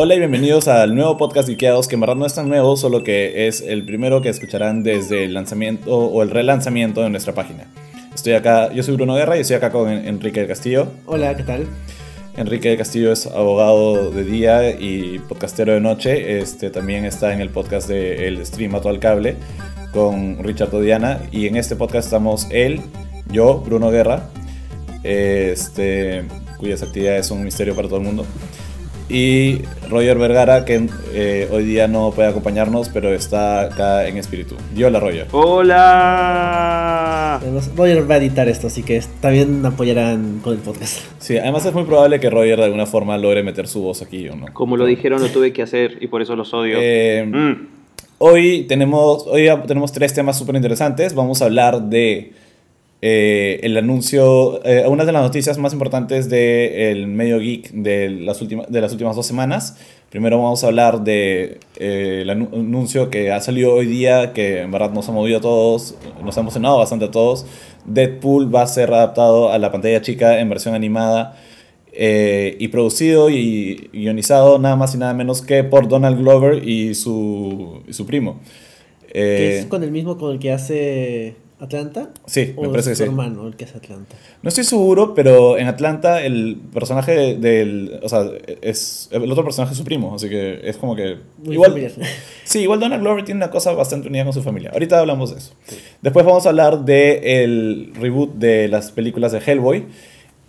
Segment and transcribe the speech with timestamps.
[0.00, 3.02] Hola y bienvenidos al nuevo podcast Ikeados, que en verdad no es tan nuevo, solo
[3.02, 7.64] que es el primero que escucharán desde el lanzamiento o el relanzamiento de nuestra página.
[8.14, 10.86] Estoy acá, yo soy Bruno Guerra y estoy acá con Enrique del Castillo.
[11.04, 11.66] Hola, ¿qué tal?
[12.36, 16.38] Enrique del Castillo es abogado de día y podcastero de noche.
[16.38, 19.34] Este también está en el podcast de El Stream Mato al Cable
[19.92, 21.22] con Richard Odiana.
[21.32, 22.82] Y en este podcast estamos él,
[23.32, 24.28] yo, Bruno Guerra,
[25.02, 26.22] este,
[26.56, 28.24] cuyas actividades son un misterio para todo el mundo.
[29.10, 34.54] Y Roger Vergara, que eh, hoy día no puede acompañarnos, pero está acá en espíritu.
[34.76, 35.26] Hola, Roger.
[35.32, 35.80] ¡Hola!
[37.74, 40.98] Roger va a editar esto, así que también apoyarán con el podcast.
[41.18, 44.28] Sí, además es muy probable que Roger de alguna forma logre meter su voz aquí,
[44.28, 44.52] ¿o no?
[44.52, 46.76] Como lo dijeron, lo tuve que hacer y por eso los odio.
[46.80, 47.78] Eh, Mm.
[48.20, 51.14] Hoy tenemos, hoy tenemos tres temas súper interesantes.
[51.14, 52.32] Vamos a hablar de
[53.00, 58.40] eh, el anuncio, eh, una de las noticias más importantes del medio geek de las,
[58.42, 59.76] últimas de las últimas dos semanas.
[60.10, 64.62] Primero vamos a hablar de eh, el anu- anuncio que ha salido hoy día, que
[64.62, 67.44] en verdad nos ha movido a todos, nos ha emocionado bastante a todos.
[67.84, 71.36] Deadpool va a ser adaptado a la pantalla chica en versión animada.
[72.00, 76.94] eh, y producido y guionizado nada más y nada menos que por Donald Glover y
[76.94, 78.38] su, y su primo.
[79.12, 82.10] ¿Que es con el mismo con el que hace Atlanta?
[82.26, 83.08] sí, me ¿O parece que es su sí.
[83.10, 84.14] hermano el que hace Atlanta?
[84.42, 88.00] No estoy seguro, pero en Atlanta el personaje de- del.
[88.02, 88.24] O sea,
[88.62, 89.08] es.
[89.10, 91.16] El otro personaje es su primo, así que es como que.
[91.42, 91.92] Muy igual, familiar.
[92.44, 94.70] Sí, igual Donald Glover tiene una cosa bastante unida con su familia.
[94.72, 95.52] Ahorita hablamos de eso.
[96.00, 99.84] Después vamos a hablar del reboot de las películas de Hellboy,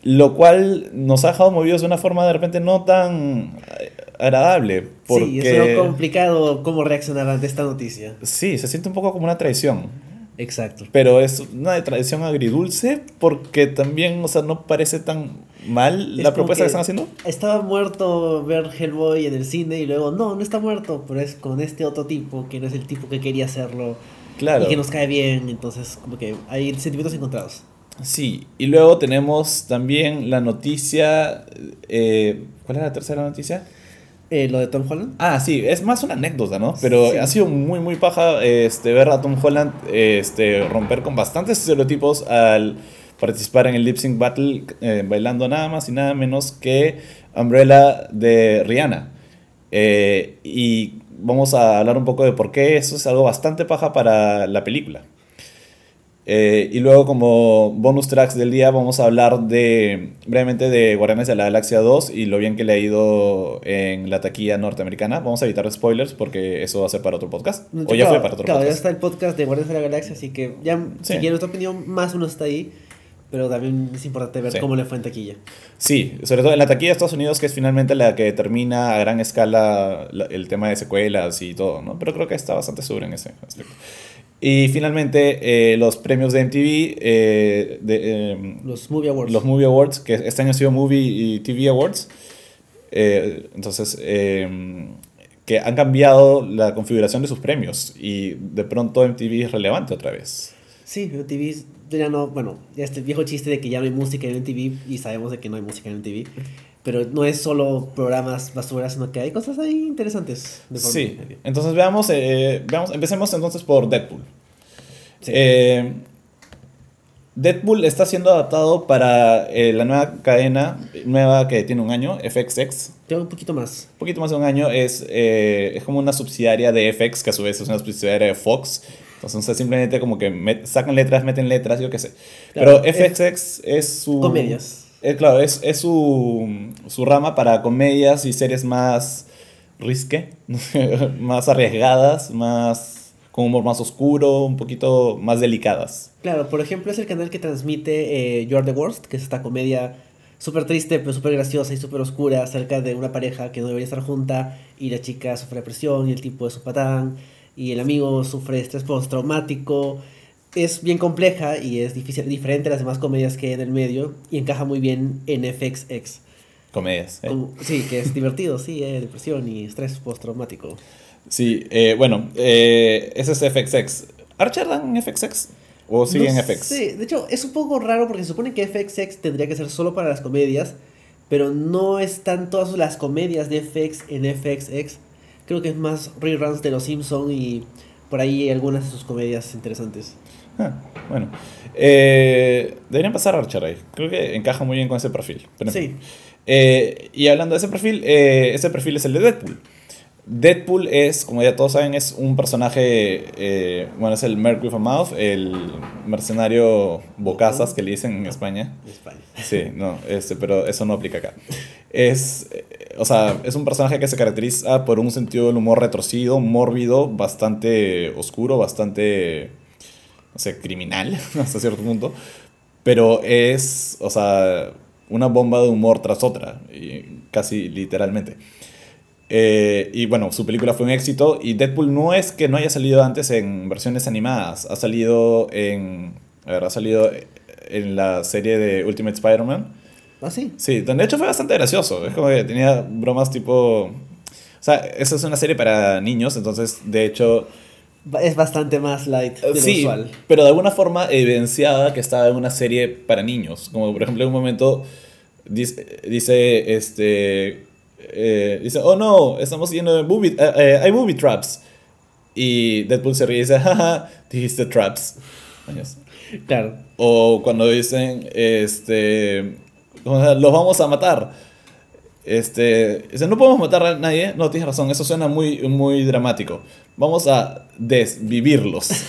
[0.04, 4.88] lo cual nos ha dejado movidos de una forma de repente no tan eh, agradable.
[5.08, 8.16] Porque, Sí, es algo complicado cómo reaccionar ante esta noticia.
[8.22, 9.88] Sí, se siente un poco como una traición.
[10.40, 10.86] Exacto.
[10.94, 15.32] Pero es una tradición agridulce porque también, o sea, no parece tan
[15.68, 17.10] mal Es la propuesta que, están haciendo.
[17.26, 21.36] Estaba muerto ver Hellboy en el cine y luego, no, no está muerto, pero es
[21.36, 23.98] con este otro tipo que no es el tipo que quería hacerlo
[24.38, 24.64] Claro.
[24.64, 27.64] y que nos cae bien, entonces como que hay sentimientos encontrados.
[28.02, 31.46] Sí, y luego tenemos también la noticia.
[31.90, 33.68] eh, ¿Cuál es la tercera noticia?
[34.32, 35.16] Eh, lo de Tom Holland.
[35.18, 36.76] Ah, sí, es más una anécdota, ¿no?
[36.82, 37.18] Pero Sí.
[37.18, 42.28] ha sido muy, muy paja este, ver a Tom Holland este, romper con bastantes estereotipos
[42.28, 42.76] al
[43.20, 47.00] participar en el Lip Sync Battle eh, bailando nada más y nada menos que
[47.36, 49.12] Umbrella de Rihanna.
[49.72, 53.94] Eh, y vamos a hablar un poco de por qué eso es algo bastante paja
[53.94, 55.02] para la película.
[56.32, 61.26] Eh, y luego como bonus tracks del día vamos a hablar de brevemente de Guardianes
[61.28, 65.22] de la Galaxia 2 y lo bien que le ha ido en la taquilla norteamericana.
[65.22, 67.74] Vamos a evitar spoilers porque eso va a ser para otro podcast.
[67.88, 68.78] O ya fue para otro claro, ya podcast.
[68.78, 71.14] está el podcast de Guardianes de la Galaxia, así que ya, Sí.
[71.14, 72.72] si quieren nuestra opinión, más uno está ahí.
[73.32, 74.60] Pero también es importante ver Sí.
[74.60, 75.36] cómo le fue en taquilla.
[75.78, 78.96] Sí, sobre todo en la taquilla de Estados Unidos que es finalmente la que termina
[78.96, 81.98] a gran escala la- el tema de secuelas y todo, ¿no?
[82.00, 83.72] Pero creo que está bastante seguro en ese aspecto.
[84.42, 89.34] Y finalmente eh, los premios de MTV, eh, de, eh, Los Movie Awards.
[89.34, 92.08] los Movie Awards, que este año ha sido Movie y TV Awards.
[92.92, 94.88] Eh, entonces, eh,
[95.46, 100.12] que han cambiado la configuración de sus premios y de pronto MTV es relevante otra
[100.12, 100.54] vez.
[100.86, 104.28] Sí, MTV ya no, bueno, ya este viejo chiste de que ya no hay música
[104.28, 106.28] en MTV y sabemos de que no hay música en MTV.
[106.84, 110.62] Pero no es solo programas basuras, sino que hay cosas ahí interesantes.
[110.70, 114.22] de Sí, entonces veamos, eh, veamos, empecemos entonces por Deadpool.
[115.22, 115.32] Sí.
[115.36, 115.94] Eh,
[117.36, 122.92] Deadpool está siendo adaptado para eh, la nueva cadena, nueva que tiene un año, FXX.
[123.08, 123.88] Tengo un poquito más.
[123.94, 127.30] Un poquito más de un año, es, eh, es como una subsidiaria de FX, que
[127.30, 128.84] a su vez es una subsidiaria de Fox.
[129.22, 132.12] Entonces simplemente como que met- sacan letras, meten letras, yo qué sé.
[132.54, 134.20] Claro, Pero es- FXX es su...
[134.20, 134.86] Comedias.
[135.02, 139.28] Eh, claro, es, es su, su rama para comedias y series más
[139.80, 140.32] risque,
[141.20, 146.12] más arriesgadas, más con humor más oscuro, un poquito más delicadas.
[146.22, 149.96] Claro, por ejemplo, es el canal que transmite eh, the Worst, que es esta comedia
[150.40, 153.86] súper triste, pero súper graciosa y súper oscura acerca de una pareja que no debería
[153.86, 157.18] estar junta y la chica sufre depresión y el tipo es un patán
[157.56, 160.00] y el amigo sufre estrés postraumático.
[160.56, 163.70] Es bien compleja y es difícil, diferente a las demás comedias que hay en el
[163.70, 166.22] medio y encaja muy bien en FXX.
[166.72, 167.20] Comedias.
[167.24, 167.28] ¿eh?
[167.28, 170.76] Como- sí, que es divertido, sí, eh, depresión y estrés postraumático.
[171.28, 174.06] Sí, eh, bueno, eh, ese es FXX.
[174.40, 175.50] ¿Archer dan en FXX?
[175.88, 176.66] ¿O sigue No en FX?
[176.66, 179.70] sé, de hecho, es un poco raro porque se supone que FXX tendría que ser
[179.70, 180.74] solo para las comedias,
[181.30, 184.98] pero no están todas las comedias de FX en FXX.
[185.48, 187.64] Creo que es más reruns de Los Simpson y
[188.10, 190.14] por ahí algunas de sus comedias interesantes.
[190.60, 190.74] Ah,
[191.10, 191.30] bueno.
[191.74, 193.78] Eh, deberían pasar a Archer ahí.
[193.96, 195.48] Creo que encaja muy bien con ese perfil.
[195.58, 195.96] Pero Sí.
[196.46, 199.60] Eh, y hablando de ese perfil, eh, ese perfil es el de Deadpool.
[200.26, 204.74] Deadpool es, como ya todos saben, es un personaje, eh, bueno, es el Merc with
[204.74, 205.56] a Mouth, el
[206.06, 208.74] mercenario bocazas que le dicen en España.
[208.88, 209.18] España.
[209.44, 211.34] Sí, no, este, pero eso no aplica acá.
[211.90, 212.48] Es,
[212.98, 217.08] o sea, es un personaje que se caracteriza por un sentido del humor retorcido, mórbido,
[217.08, 219.50] bastante oscuro, bastante,
[220.34, 222.14] no sé, criminal hasta cierto punto.
[222.84, 224.72] Pero es, o sea,
[225.10, 228.38] una bomba de humor tras otra, y casi literalmente.
[229.30, 232.70] Eh, y bueno, su película fue un éxito y Deadpool no es que no haya
[232.70, 236.16] salido antes en versiones animadas, ha salido en,
[236.46, 237.12] a ver, ha salido
[237.68, 239.74] en la serie de Ultimate Spider-Man.
[240.22, 240.52] ¿Ah, sí?
[240.58, 243.84] Sí, de hecho fue bastante gracioso, es como que tenía bromas tipo...
[243.84, 247.48] O sea, esa es una serie para niños, entonces de hecho...
[248.22, 250.12] Es bastante más light de lo usual.
[250.28, 253.70] pero de alguna forma evidenciada que estaba en una serie para niños.
[253.72, 254.84] Como por ejemplo en un momento
[255.46, 257.66] dice, dice este,
[258.00, 261.62] eh, dice, oh no, estamos llenos de booby, eh, eh, hay booby traps.
[262.36, 265.16] Y Deadpool se ríe y dice, jaja, dijiste traps.
[266.48, 266.76] Claro.
[266.98, 269.58] O cuando dicen, este,
[270.06, 271.49] los vamos a matar.
[272.26, 274.34] Este, dice, no podemos matar a nadie.
[274.36, 276.62] No, tienes razón, eso suena muy, muy dramático.
[276.98, 278.90] Vamos a desvivirlos.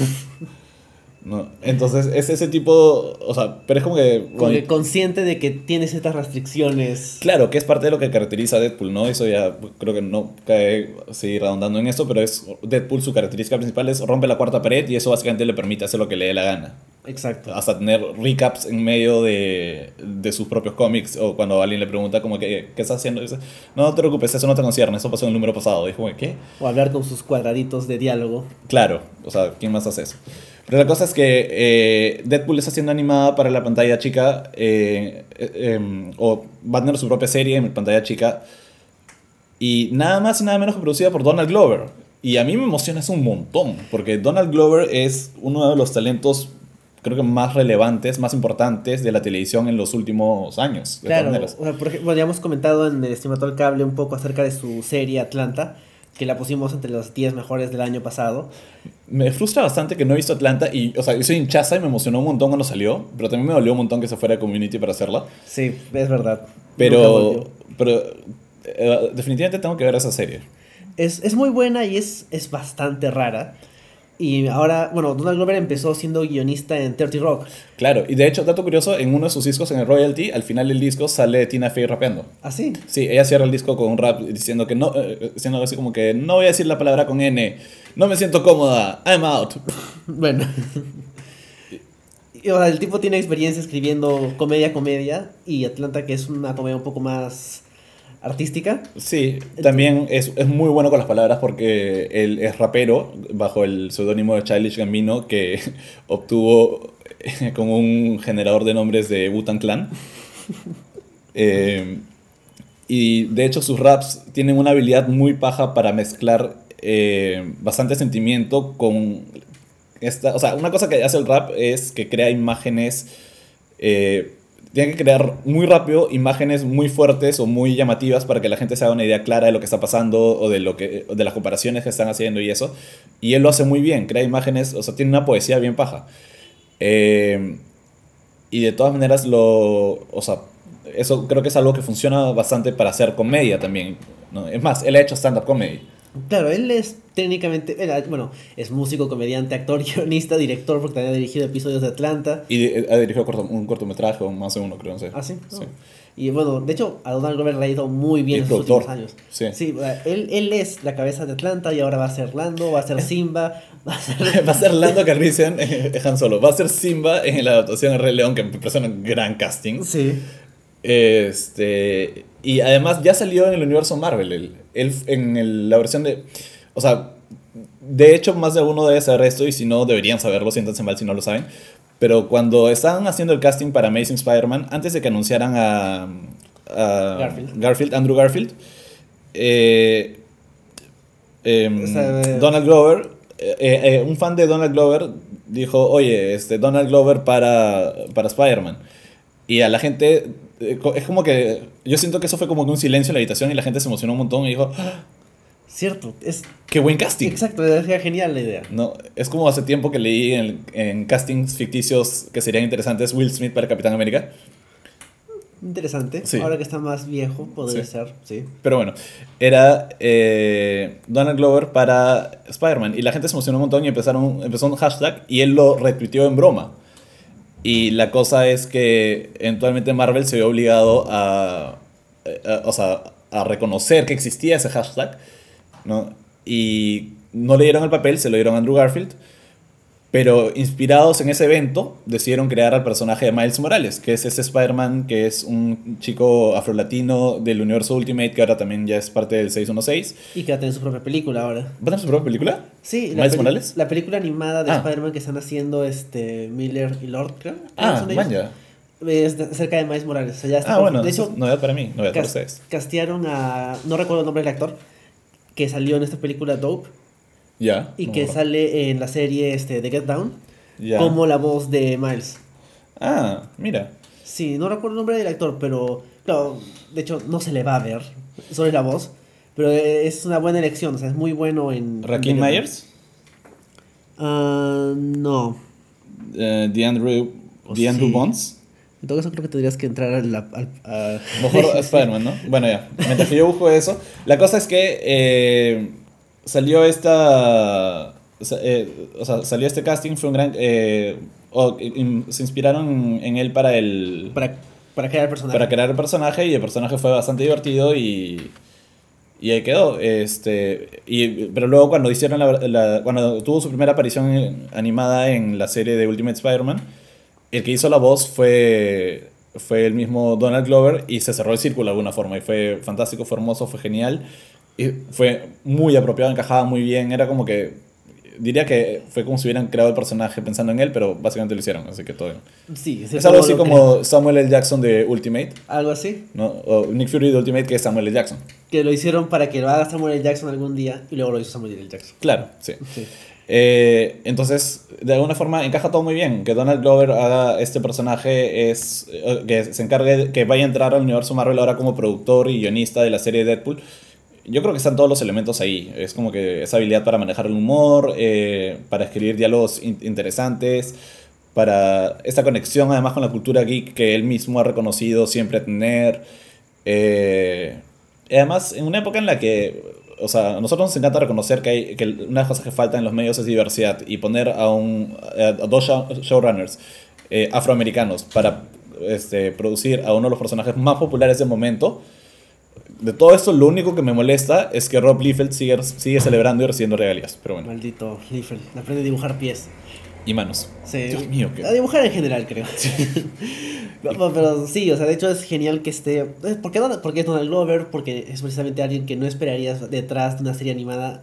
[1.22, 1.48] ¿No?
[1.60, 2.72] Entonces, es ese tipo,
[3.20, 4.24] o sea, pero es como que...
[4.30, 7.18] Como bueno, que consciente de que tiene ciertas restricciones.
[7.20, 9.06] Claro, que es parte de lo que caracteriza a Deadpool, ¿no?
[9.06, 13.58] Eso ya creo que no cae seguir redondando en eso, pero es Deadpool su característica
[13.58, 16.24] principal es rompe la cuarta pared y eso básicamente le permite hacer lo que le
[16.24, 16.74] dé la gana.
[17.10, 17.54] Exacto.
[17.54, 22.22] Hasta tener recaps en medio de, de sus propios cómics o cuando alguien le pregunta
[22.22, 23.20] como que, ¿qué estás haciendo?
[23.20, 23.38] Dice,
[23.76, 25.86] no, te preocupes, eso no te concierne, eso pasó en el número pasado.
[25.86, 26.36] Y es como, ¿qué?
[26.60, 28.44] O hablar con sus cuadraditos de diálogo.
[28.68, 30.16] Claro, o sea, ¿quién más hace eso?
[30.70, 35.24] Pero la cosa es que eh, Deadpool está siendo animada para la pantalla chica, eh,
[35.36, 38.44] eh, em, o va a tener su propia serie en pantalla chica,
[39.58, 41.88] y nada más y nada menos que producida por Donald Glover.
[42.22, 45.92] Y a mí me emociona eso un montón, porque Donald Glover es uno de los
[45.92, 46.50] talentos,
[47.02, 51.00] creo que más relevantes, más importantes de la televisión en los últimos años.
[51.02, 53.94] de Claro, o sea, por ejemplo, ya hemos comentado en el Estimato al Cable un
[53.94, 55.76] poco acerca de su serie Atlanta,
[56.18, 58.50] que la pusimos entre los 10 mejores del año pasado.
[59.06, 61.80] Me frustra bastante que no he visto Atlanta, y, o sea, yo soy hinchaza y
[61.80, 64.34] me emocionó un montón cuando salió, pero también me dolió un montón que se fuera
[64.34, 65.24] de Community para hacerla.
[65.46, 66.46] Sí, es verdad.
[66.76, 68.02] Pero, pero
[68.64, 70.40] eh, definitivamente tengo que ver esa serie.
[70.96, 73.54] Es, es muy buena y es, es bastante rara.
[74.20, 77.46] Y ahora, bueno, Donald Glover empezó siendo guionista en 30 Rock.
[77.78, 80.42] Claro, y de hecho, dato curioso, en uno de sus discos, en el Royalty, al
[80.42, 82.26] final del disco sale Tina Fey rapeando.
[82.42, 82.74] Así.
[82.86, 85.74] Sí, ella cierra el disco con un rap diciendo que no, eh, diciendo algo así
[85.74, 87.56] como que no voy a decir la palabra con N,
[87.96, 89.54] no me siento cómoda, I'm out.
[90.06, 90.46] Bueno.
[92.42, 95.30] Y, o sea, el tipo tiene experiencia escribiendo comedia, comedia.
[95.46, 97.62] Y Atlanta, que es una comedia un poco más
[98.22, 98.82] artística.
[98.96, 103.90] Sí, también es, es muy bueno con las palabras porque él es rapero bajo el
[103.90, 105.60] seudónimo de Childish Gambino que
[106.06, 109.90] obtuvo eh, como un generador de nombres de Wu-Tang Clan.
[111.32, 111.98] Eh,
[112.88, 118.74] y de hecho sus raps tienen una habilidad muy paja para mezclar eh, bastante sentimiento
[118.76, 119.26] con
[120.00, 120.34] esta...
[120.34, 123.06] O sea, una cosa que hace el rap es que crea imágenes...
[123.78, 124.32] eh,
[124.72, 128.76] tiene que crear muy rápido imágenes muy fuertes o muy llamativas para que la gente
[128.76, 131.24] se haga una idea clara de lo que está pasando o de, lo que, de
[131.24, 132.74] las comparaciones que están haciendo y eso.
[133.20, 136.06] Y él lo hace muy bien, crea imágenes, o sea, tiene una poesía bien paja.
[136.78, 137.58] Eh,
[138.50, 140.36] y de todas maneras, lo, o sea,
[140.96, 143.96] eso creo que es algo que funciona bastante para hacer comedia también.
[144.32, 144.48] ¿no?
[144.48, 145.80] Es más, él ha hecho stand-up comedy.
[146.28, 151.16] Claro, él es técnicamente, él, bueno, es músico, comediante, actor, guionista, director, porque también ha
[151.16, 152.44] dirigido episodios de Atlanta.
[152.48, 155.10] Y ha dirigido corto- un cortometraje o más de uno, creo, no sé.
[155.14, 155.34] ¿Ah, sí?
[155.48, 155.60] Sí.
[155.60, 155.66] No.
[156.16, 158.88] Y bueno, de hecho, a Donald Glover le ha ido muy bien en los últimos
[158.88, 159.14] años.
[159.30, 159.44] Sí.
[159.46, 162.72] o sea, él, él es la cabeza de Atlanta y ahora va a ser Lando,
[162.72, 164.46] va a ser Simba, va a ser...
[164.46, 166.40] Va a ser Lando Calrissian eh, Han Solo.
[166.40, 169.36] Va a ser Simba en la adaptación de Rey León, que me parece un gran
[169.36, 169.82] casting.
[169.84, 170.12] Sí.
[170.82, 174.32] Este, y además ya salió en el universo Marvel.
[174.32, 176.24] Él, él en el- la versión de.
[176.74, 177.10] O sea,
[177.80, 180.50] de hecho, más de uno debe saber esto, y si no, deberían saberlo.
[180.50, 181.44] Siéntanse mal si no lo saben.
[181.98, 186.08] Pero cuando estaban haciendo el casting para Amazing Spider-Man, antes de que anunciaran a,
[186.74, 187.16] a
[187.56, 187.94] Garfield.
[187.94, 188.52] Andrew Garfield,
[189.34, 190.18] eh,
[191.44, 195.08] em, O sea, eh, Donald Glover, eh, eh, un fan de Donald Glover
[195.46, 198.78] dijo, oye, este, Donald Glover para, para Spider-Man.
[199.46, 200.26] Y a la gente, eh,
[200.60, 203.50] es como que, yo siento que eso fue como que un silencio en la habitación
[203.50, 205.04] y la gente se emocionó un montón y dijo, "Ah,
[205.72, 207.28] Cierto, es Qué buen casting.
[207.28, 208.62] exacto, es genial la idea.
[208.70, 213.30] No, es como hace tiempo que leí en, en castings ficticios que serían interesantes Will
[213.32, 214.30] Smith para Capitán América.
[215.62, 216.22] Interesante.
[216.24, 216.38] Sí.
[216.40, 217.92] Ahora que está más viejo, podría Sí.
[217.92, 218.44] ser, sí.
[218.62, 218.94] Pero bueno,
[219.38, 222.94] era eh, Donald Glover para Spider-Man.
[222.98, 225.76] Y la gente se emocionó un montón y empezaron, empezó un hashtag y él lo
[225.76, 226.72] retuiteó en broma.
[227.62, 231.76] Y la cosa es que eventualmente Marvel se vio obligado a,
[232.44, 235.18] a- o sea, a reconocer que existía ese hashtag.
[235.84, 236.14] ¿no?
[236.44, 239.14] Y no le dieron el papel, se lo dieron a Andrew Garfield.
[240.12, 244.40] Pero inspirados en ese evento, decidieron crear al personaje de Miles Morales, que es ese
[244.40, 249.36] Spider-Man que es un chico afrolatino del universo Ultimate, que ahora también ya es parte
[249.36, 250.16] del 616.
[250.34, 251.60] Y que va a tener su propia película ahora.
[251.60, 252.64] ¿Va a tener su propia película?
[252.82, 253.74] Sí, ¿Miles Morales?
[253.76, 254.76] La película animada de Ah.
[254.78, 257.54] Spider-Man que están haciendo este Miller y Lord, creo.
[257.76, 258.50] Ah, vaya.
[259.06, 260.36] Es de- acerca de Miles Morales.
[260.36, 262.60] O sea, ya está Ah, por- bueno, de hecho, novedad para mí, novedad para ustedes.
[262.68, 263.76] castearon a.
[263.84, 264.76] No recuerdo el nombre del actor.
[265.54, 266.88] Que salió en esta película Dope.
[267.60, 267.94] Ya.
[267.96, 270.32] Y no que sale en la serie este, de Get Down.
[270.78, 270.98] Ya.
[270.98, 272.38] Como la voz de Miles.
[273.00, 273.92] Ah, mira.
[274.24, 276.02] Sí, no recuerdo el nombre del actor, pero.
[276.24, 276.58] Claro,
[276.94, 278.02] de hecho, no se le va a ver.
[278.50, 279.10] Solo es la voz.
[279.56, 280.94] Pero es una buena elección.
[280.94, 282.02] O sea, es muy bueno en.
[282.08, 282.86] En- Myers,
[284.18, 285.56] Ah, no.
[286.34, 287.28] eh, DeAndre,
[287.66, 288.12] Oh, DeAndre sí.
[288.12, 288.56] Bonds.
[289.02, 290.34] En todo caso, creo que tendrías que entrar al.
[290.34, 292.32] al- a- Mejor Spider-Man, ¿no?
[292.48, 292.88] Bueno, ya.
[292.98, 293.98] Mientras que yo busco eso.
[294.26, 295.90] La cosa es que eh,
[296.44, 298.14] salió esta.
[298.62, 300.52] eh, o sea, salió este casting, fue un gran.
[300.56, 301.16] eh,
[301.80, 304.30] in- se inspiraron en él para el.
[304.34, 304.56] para,
[304.94, 305.58] para crear el personaje.
[305.58, 308.50] para crear el personaje y el personaje fue bastante divertido y.
[309.42, 309.98] Y ahí quedó.
[310.00, 315.58] Este, y, pero luego cuando hicieron la, la- cuando tuvo su primera aparición animada en
[315.58, 316.80] la serie de Ultimate Spider-Man,
[317.50, 321.58] el que hizo la voz fue, fue el mismo Donald Glover y se cerró el
[321.58, 322.36] círculo de alguna forma.
[322.36, 324.26] Y fue fantástico, fue hermoso, fue genial.
[324.82, 327.12] Y fue muy apropiado, encajaba muy bien.
[327.12, 327.74] Era como que.
[328.38, 331.58] Diría que fue como si hubieran creado el personaje pensando en él, pero básicamente lo
[331.60, 332.40] hicieron, así que todo bien.
[332.74, 334.48] Sí, Es algo así que- como Samuel L.
[334.48, 335.50] Jackson de Ultimate.
[335.68, 336.24] Algo así.
[336.32, 336.46] ¿no?
[336.46, 338.14] O Nick Fury de Ultimate, que es Samuel L.
[338.14, 338.38] Jackson.
[338.70, 340.22] Que lo hicieron para que lo haga Samuel L.
[340.22, 341.86] Jackson algún día y luego lo hizo Samuel L.
[341.90, 342.16] Jackson.
[342.18, 342.72] Claro, sí.
[342.94, 343.06] Sí.
[343.52, 346.44] Eh, entonces, de alguna forma encaja todo muy bien.
[346.44, 350.94] Que Donald Glover haga este personaje es eh, que se encargue, que vaya a entrar
[350.94, 353.80] al universo Marvel ahora como productor y guionista de la serie Deadpool.
[354.50, 355.92] Yo creo que están todos los elementos ahí.
[355.96, 360.94] Es como que esa habilidad para manejar el humor, eh, para escribir diálogos in- interesantes,
[361.54, 366.22] para esta conexión además con la cultura geek que él mismo ha reconocido siempre tener.
[366.84, 367.76] Eh,
[368.28, 369.82] y además, en una época en la que,
[370.20, 372.70] o sea, a nosotros nos encanta reconocer que, hay, que una de las cosas que
[372.70, 375.16] falta en los medios es diversidad y poner a, un,
[375.68, 376.78] dos show- showrunners
[377.30, 378.62] eh, afroamericanos para
[379.06, 382.02] este, producir a uno de los personajes más populares del momento.
[383.00, 386.64] De todo esto, lo único que me molesta es que Rob Liefeld sigue, sigue celebrando
[386.64, 387.38] y recibiendo regalías.
[387.42, 388.60] Pero bueno, Maldito Liefeld.
[388.76, 389.68] Aprende a dibujar pies.
[390.26, 390.68] y manos.
[390.84, 391.04] Sí.
[391.04, 392.66] Dios mío, qué- A dibujar en general, creo.
[394.02, 396.20] No, pero sí, o sea, de hecho es genial que esté.
[396.20, 397.88] eh, ¿Por qué, porque es Donald Glover?
[397.90, 401.22] Porque es precisamente alguien que no esperarías detrás de una serie animada.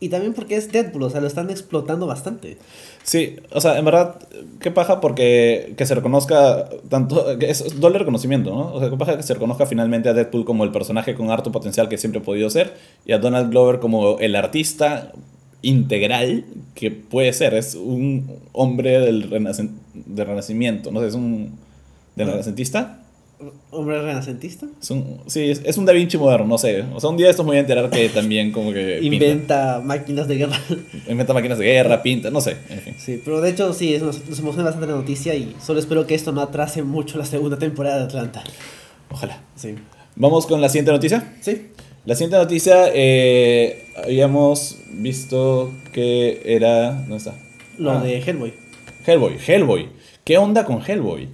[0.00, 2.56] Y también porque es Deadpool, o sea, lo están explotando bastante.
[3.04, 4.16] Sí, o sea, en verdad,
[4.60, 8.72] qué paja porque que se reconozca tanto, que es doble reconocimiento, ¿no?
[8.72, 11.52] O sea, qué paja que se reconozca finalmente a Deadpool como el personaje con harto
[11.52, 12.72] potencial que siempre ha podido ser
[13.04, 15.12] y a Donald Glover como el artista
[15.60, 17.52] integral que puede ser.
[17.52, 19.30] Es un hombre del,
[20.16, 21.58] renacimiento, no sé, es un...
[22.16, 23.03] ¿Del renacentista?
[23.70, 24.66] ¿Hombre renacentista?
[24.80, 26.84] Es un, sí, es, es un Da Vinci moderno, no sé.
[26.94, 28.98] O sea, un día de estos me voy a enterar que también como que...
[29.00, 29.14] pinta.
[29.26, 30.58] Inventa máquinas de guerra.
[31.08, 32.94] Inventa máquinas de guerra, pinta, no sé, en fin.
[32.98, 36.14] Sí, pero de hecho sí, nos, nos emociona bastante la noticia y solo espero que
[36.14, 38.44] esto no atrase mucho la segunda temporada de Atlanta.
[39.10, 39.42] Ojalá.
[39.56, 39.74] Sí.
[40.16, 41.34] Vamos con la siguiente noticia.
[41.40, 41.68] Sí.
[42.06, 46.92] La siguiente noticia, eh, habíamos visto que era...
[46.92, 47.34] ¿Dónde está?
[47.78, 48.52] Lo Ah, de Hellboy.
[49.06, 49.88] Hellboy, Hellboy.
[50.22, 51.28] ¿Qué onda con Hellboy?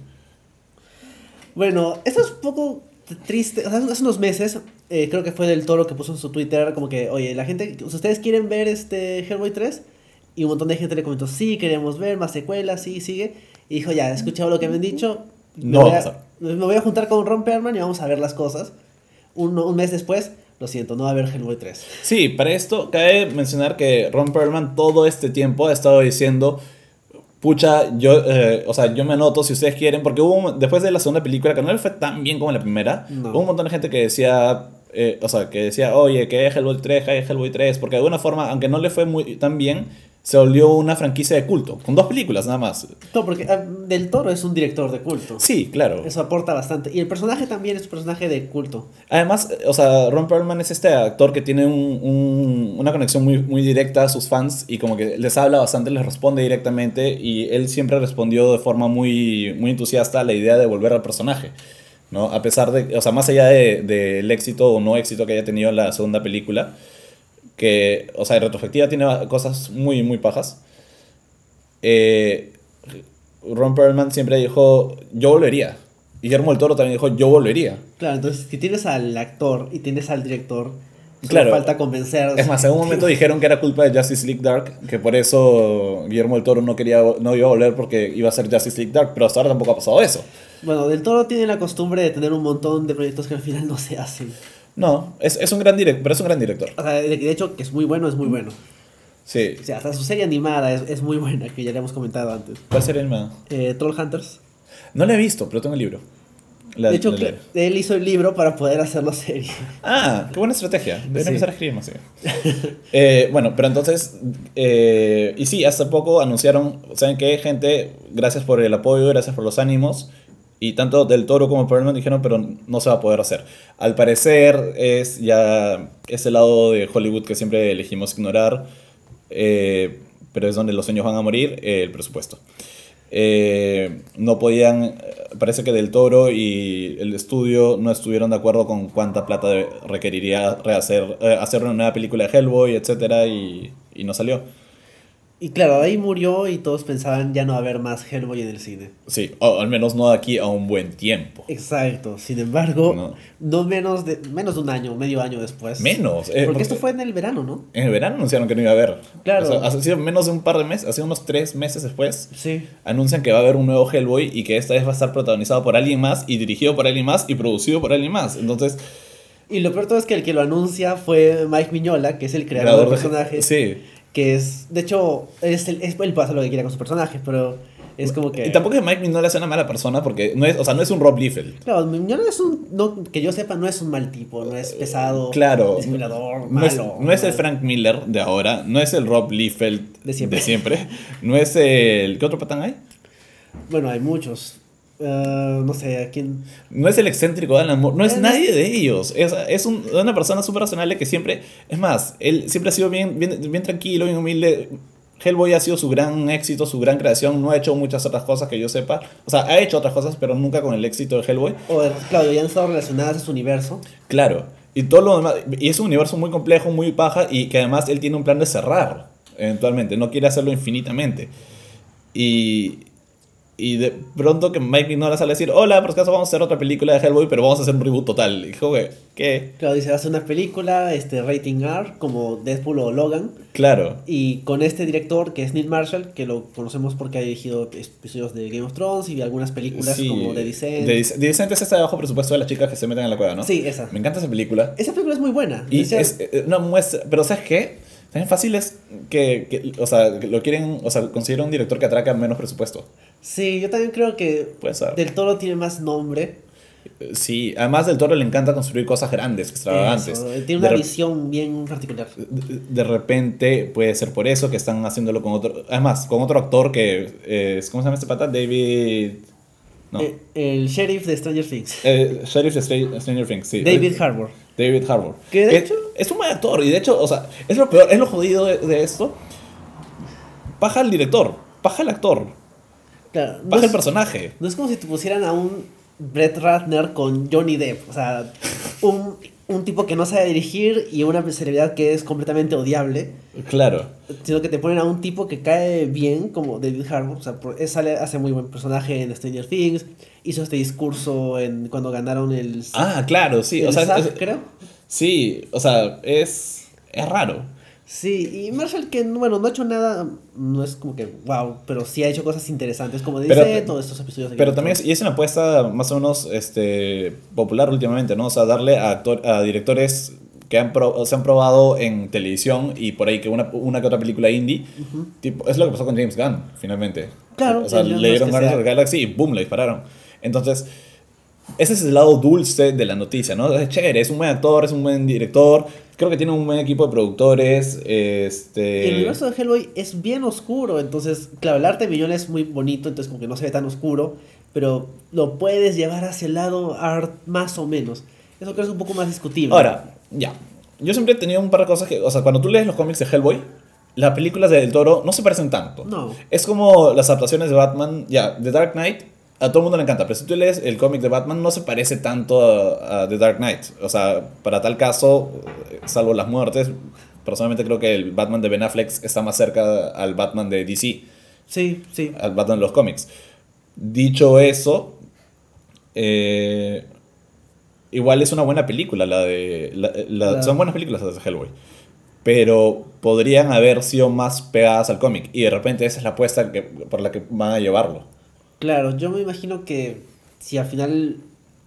[1.55, 2.83] Bueno, esto es un poco
[3.25, 3.65] triste.
[3.65, 6.31] O sea, hace unos meses, eh, creo que fue del Toro que puso en su
[6.31, 9.81] Twitter como que, oye, la gente, ustedes quieren ver este Hellboy 3,
[10.35, 13.33] y un montón de gente le comentó, sí, queremos ver más secuelas, sí, sigue.
[13.69, 15.25] Y dijo, ya, he escuchado lo que me han dicho.
[15.55, 16.23] me No voy a.
[16.39, 18.73] Me voy a juntar con Ron Perlman y vamos a ver las cosas.
[19.35, 21.85] Un, un mes después, lo siento, no va a haber Hellboy 3.
[22.01, 26.59] Sí, para esto cabe mencionar que Ron Perlman todo este tiempo ha estado diciendo,
[27.41, 30.83] pucha, yo, eh, o sea, yo me anoto si ustedes quieren, porque hubo, un- después
[30.83, 33.31] de la segunda película, que no le fue tan bien como la primera, No.
[33.31, 36.77] hubo un montón de gente que decía, eh, o sea, que decía, oye, que Hellboy
[36.81, 39.87] 3, que Hellboy 3, porque de alguna forma, aunque no le fue muy tan bien,
[40.23, 42.87] se volvió una franquicia de culto, con dos películas nada más.
[43.15, 45.39] No, porque ah, Del Toro es un director de culto.
[45.39, 46.05] Sí, claro.
[46.05, 46.91] Eso aporta bastante.
[46.93, 48.87] Y el personaje también es un personaje de culto.
[49.09, 53.39] Además, o sea, Ron Perlman es este actor que tiene un- un- una conexión muy,
[53.39, 57.49] muy directa a sus fans y como que les habla bastante, les responde directamente y
[57.49, 61.49] él siempre respondió de forma muy, muy entusiasta a la idea de volver al personaje.
[62.11, 62.25] ¿no?
[62.25, 65.31] A pesar de, o sea, más allá del de, del éxito o no éxito que
[65.33, 66.75] haya tenido en la segunda película,
[67.61, 70.61] que, o sea, en retrospectiva tiene cosas muy, muy pajas.
[71.83, 72.53] Eh,
[73.47, 75.77] Ron Perlman siempre dijo, yo volvería.
[76.23, 77.77] Y Guillermo del Toro también dijo, yo volvería.
[77.99, 80.71] Claro, entonces si tienes al actor y tienes al director,
[81.27, 81.51] Claro.
[81.51, 82.31] falta convencer.
[82.35, 85.15] Es más, en un momento dijeron que era culpa de Justice League Dark, que por
[85.15, 88.75] eso Guillermo del Toro no quería no iba a volver porque iba a ser Justice
[88.77, 90.23] League Dark, pero hasta ahora tampoco ha pasado eso.
[90.63, 93.67] Bueno, Del Toro tiene la costumbre de tener un montón de proyectos que al final
[93.67, 94.33] no se hacen.
[94.75, 96.69] No, es, es un gran director, pero es un gran director.
[96.77, 98.51] O sea, de, de hecho, que es muy bueno, es muy bueno.
[99.25, 99.55] Sí.
[99.59, 102.31] O sea, hasta su serie animada es, es muy buena, que ya le hemos comentado
[102.33, 102.57] antes.
[102.69, 103.31] ¿Cuál el más?
[103.49, 104.39] Eh, Troll Hunters.
[104.93, 105.99] No la he visto, pero tengo el libro.
[106.75, 109.51] La- de hecho, la él hizo el libro para poder hacerlo serie.
[109.83, 110.99] Ah, qué buena estrategia.
[110.99, 111.27] Debería Sí.
[111.29, 111.85] empezar a escribir más.
[111.85, 111.91] sí.
[112.93, 114.17] Eh, bueno, pero entonces,
[114.55, 117.91] eh, y sí, hace poco anunciaron, ¿saben qué, gente?
[118.11, 120.09] Gracias por el apoyo, gracias por los ánimos.
[120.63, 122.37] Y tanto Del Toro como Perlman dijeron, pero
[122.67, 123.43] no se va a poder hacer.
[123.79, 128.67] Al parecer es ya ese lado de Hollywood que siempre elegimos ignorar,
[129.31, 129.97] eh,
[130.33, 132.37] pero es donde los sueños van a morir, eh, el presupuesto.
[133.09, 134.95] Eh, no podían, eh,
[135.39, 139.47] parece que Del Toro y el estudio no estuvieron de acuerdo con cuánta plata
[139.87, 144.43] requeriría rehacer, eh, hacer una nueva película de Hellboy, etcétera, y, y no salió.
[145.43, 148.49] Y claro, ahí murió y todos pensaban ya no va a haber más Hellboy en
[148.49, 148.91] el cine.
[149.07, 151.43] Sí, o al menos no de aquí a un buen tiempo.
[151.47, 152.19] Exacto.
[152.19, 153.15] Sin embargo, No.
[153.39, 155.81] no, menos, de, menos de un año, medio año después.
[155.81, 156.29] Menos.
[156.29, 157.65] eh, Porque esto fue en el verano, ¿no?
[157.73, 158.99] En el verano anunciaron que no iba a haber.
[159.23, 159.47] Claro.
[159.47, 161.81] O sea, ha sido menos de un par de meses, ha sido unos tres meses
[161.81, 162.29] después.
[162.35, 162.67] Sí.
[162.83, 165.11] Anuncian que va a haber un nuevo Hellboy y que esta vez va a estar
[165.11, 168.35] protagonizado por alguien más y dirigido por alguien más y producido por alguien más.
[168.37, 168.77] Entonces,
[169.49, 172.35] Y lo peor todo es que el que lo anuncia fue Mike Miñola, que es
[172.35, 173.41] el creador, del de- personaje.
[173.41, 173.77] Sí.
[174.13, 176.77] Que es, de hecho, es el, es, él puede hacer lo que quiera con su
[176.77, 177.57] personaje, pero
[177.97, 178.47] es como que...
[178.47, 180.73] Y tampoco es que Mike Mignola sea una mala persona porque no es, o sea,
[180.73, 181.59] no es un Rob Liefeld.
[181.63, 184.73] Claro, Miñola es un, no, que yo sepa, no es un mal tipo, no es
[184.73, 185.75] pesado, Claro.
[185.77, 186.97] disimulador, No es, malo.
[186.99, 187.33] no es el.
[187.33, 190.87] Frank Miller de ahora, no es el Rob Liefeld De siempre.
[191.21, 192.17] no es el.
[192.19, 192.75] ¿Qué otro patán hay?
[193.69, 194.57] Bueno, hay muchos.
[195.03, 196.43] Eh, no sé, ¿a quién?
[196.69, 199.13] No es el excéntrico de Alan Moore, no es Eh, nadie de ellos.
[199.15, 201.41] Es, es un- una persona súper razonable que siempre.
[201.69, 204.69] Es más, él siempre ha sido bien, bien, bien tranquilo, bien humilde.
[205.23, 207.41] Hellboy ha sido su gran éxito, su gran creación.
[207.41, 209.01] No ha hecho muchas otras cosas que yo sepa.
[209.25, 211.53] O sea, ha hecho otras cosas, pero nunca con el éxito de Hellboy.
[211.69, 213.79] O, claro, ya han estado relacionadas a su universo.
[214.07, 214.45] Claro.
[214.73, 215.35] Y todo lo demás.
[215.59, 217.27] Y es un universo muy complejo, muy paja.
[217.29, 219.09] Y que además él tiene un plan de cerrar.
[219.37, 219.95] Eventualmente.
[219.97, 221.29] No quiere hacerlo infinitamente.
[222.13, 222.79] Y.
[223.61, 226.41] Y de pronto que Mike Mignola sale a decir: Hola, por acaso vamos a hacer
[226.41, 228.43] otra película de Hellboy, pero vamos a hacer un reboot total.
[228.43, 229.51] Y dijo, "Güey, ¿qué?
[229.59, 233.29] Claro, dice, hace una película, este, rating R, como Deadpool o Logan.
[233.53, 233.97] Claro.
[234.07, 238.33] Y con este director, que es Neil Marshall, que lo conocemos porque ha dirigido episodios
[238.33, 240.87] de Game of Thrones y algunas películas Sí, como The Descent.
[240.87, 243.11] The The Descent es esta de bajo presupuesto de las chicas que se meten en
[243.11, 243.43] la cueva, ¿no?
[243.43, 243.89] Sí, esa.
[243.91, 244.73] Me encanta esa película.
[244.79, 245.67] Esa película es muy buena.
[245.69, 247.01] Y es eh, una muestra.
[247.07, 247.77] Pero ¿sabes qué?
[248.11, 248.77] También fácil es
[249.09, 252.85] que, que, o sea, lo quieren, o sea, considera un director que atraca menos presupuesto.
[253.21, 254.53] Sí, yo también creo que.
[254.95, 256.35] Del Toro tiene más nombre.
[256.99, 260.17] Eh, Sí, además del toro le encanta construir cosas grandes, extravagantes.
[260.19, 262.07] Eso, Tiene una visión bien particular.
[262.17, 265.63] de- de repente puede ser por eso que están haciéndolo con otro.
[265.69, 267.11] Además, con otro actor que.
[267.25, 268.25] eh, es- ¿Cómo se llama este pata?
[268.27, 269.11] David.
[269.91, 269.99] No.
[270.01, 271.75] Eh, el sheriff de Stranger Things.
[271.83, 273.61] Eh, Sheriff de Stra- Stranger Things, sí.
[273.61, 274.29] David Harbour.
[274.57, 275.15] David Harbour.
[275.31, 277.87] Que de hecho- Es un buen actor, y de hecho, o sea, es lo peor,
[277.91, 279.13] es lo jodido de, de esto.
[280.59, 282.27] Paja al director, paja al actor,
[283.11, 284.31] Claro, no, paja el es, personaje.
[284.39, 285.65] no es como si te pusieran a un
[285.99, 287.89] Brett Ratner con Johnny Depp.
[287.89, 288.31] O sea,
[288.81, 289.15] un,
[289.47, 293.11] un tipo que no sabe dirigir y una celebridad que es completamente odiable.
[293.49, 293.85] Claro.
[294.23, 297.17] Sino que te ponen a un tipo que cae bien, como David Harbour.
[297.17, 299.85] O sea, es- sale, hace muy buen personaje en Stranger Things.
[300.23, 302.63] Hizo este discurso en, cuando ganaron el.
[302.73, 303.61] Ah, claro, sí.
[303.61, 304.39] el O sea, es- creo.
[304.87, 307.43] sí, o sea, es, es raro.
[307.93, 311.83] Sí, y Marshall que, bueno, no ha hecho nada, no es como que wow, pero
[311.83, 314.93] sí ha hecho cosas interesantes, como Pero- dice todos estos episodios Pero también es, y
[314.93, 318.27] es una apuesta más o menos este, popular últimamente, ¿no?
[318.27, 320.13] O sea, darle a, actor- a directores
[320.47, 323.87] que han pro- se han probado en televisión y por ahí que una, una que
[323.87, 324.65] otra película indie,
[325.19, 327.09] tipo, es lo que pasó con James Gunn, finalmente.
[327.35, 329.81] Claro, O sea, no le dieron Guardians of the Galaxy y boom, le dispararon.
[330.21, 330.65] Entonces,
[331.57, 333.53] ese es el lado dulce de la noticia, ¿no?
[333.53, 335.65] Es chévere, es un buen actor, es un buen director,
[335.97, 338.87] creo que tiene un buen equipo de productores, este...
[338.89, 342.43] El universo de Hellboy es bien oscuro, entonces, claro, el arte de Millón es muy
[342.43, 344.15] bonito, entonces como que no se ve tan oscuro,
[344.53, 348.03] pero lo puedes llevar hacia el lado art más o menos.
[348.39, 349.55] Eso creo que es un poco más discutible.
[349.55, 350.33] Ahora, ya.
[350.79, 352.75] Yo siempre he tenido un par de cosas que, o sea, cuando tú lees los
[352.75, 353.39] cómics de Hellboy,
[353.95, 355.85] las películas de Del Toro no se parecen tanto.
[355.85, 356.15] No.
[356.29, 359.03] Es como las adaptaciones de Batman, ya, The Dark Knight,
[359.41, 361.51] a todo el mundo le encanta, pero si tú lees el cómic de Batman no
[361.51, 363.59] se parece tanto a, a The Dark Knight.
[363.81, 365.31] O sea, para tal caso,
[365.71, 366.71] eh, salvo las muertes,
[367.25, 371.03] personalmente creo que el Batman de Ben Affleck está más cerca al Batman de DC,
[371.47, 372.13] Sí, sí.
[372.19, 373.09] al Batman de los cómics.
[373.75, 374.93] Dicho eso,
[375.95, 376.85] eh,
[377.91, 379.71] igual es una buena película la de...
[379.75, 381.49] la- la- La- Son buenas películas las de Hellboy.
[382.23, 385.29] Pero podrían haber sido más pegadas al cómic.
[385.33, 388.03] Y de repente esa es la apuesta que, por la que van a llevarlo.
[388.61, 390.03] Claro, yo me imagino que
[390.37, 391.17] si al final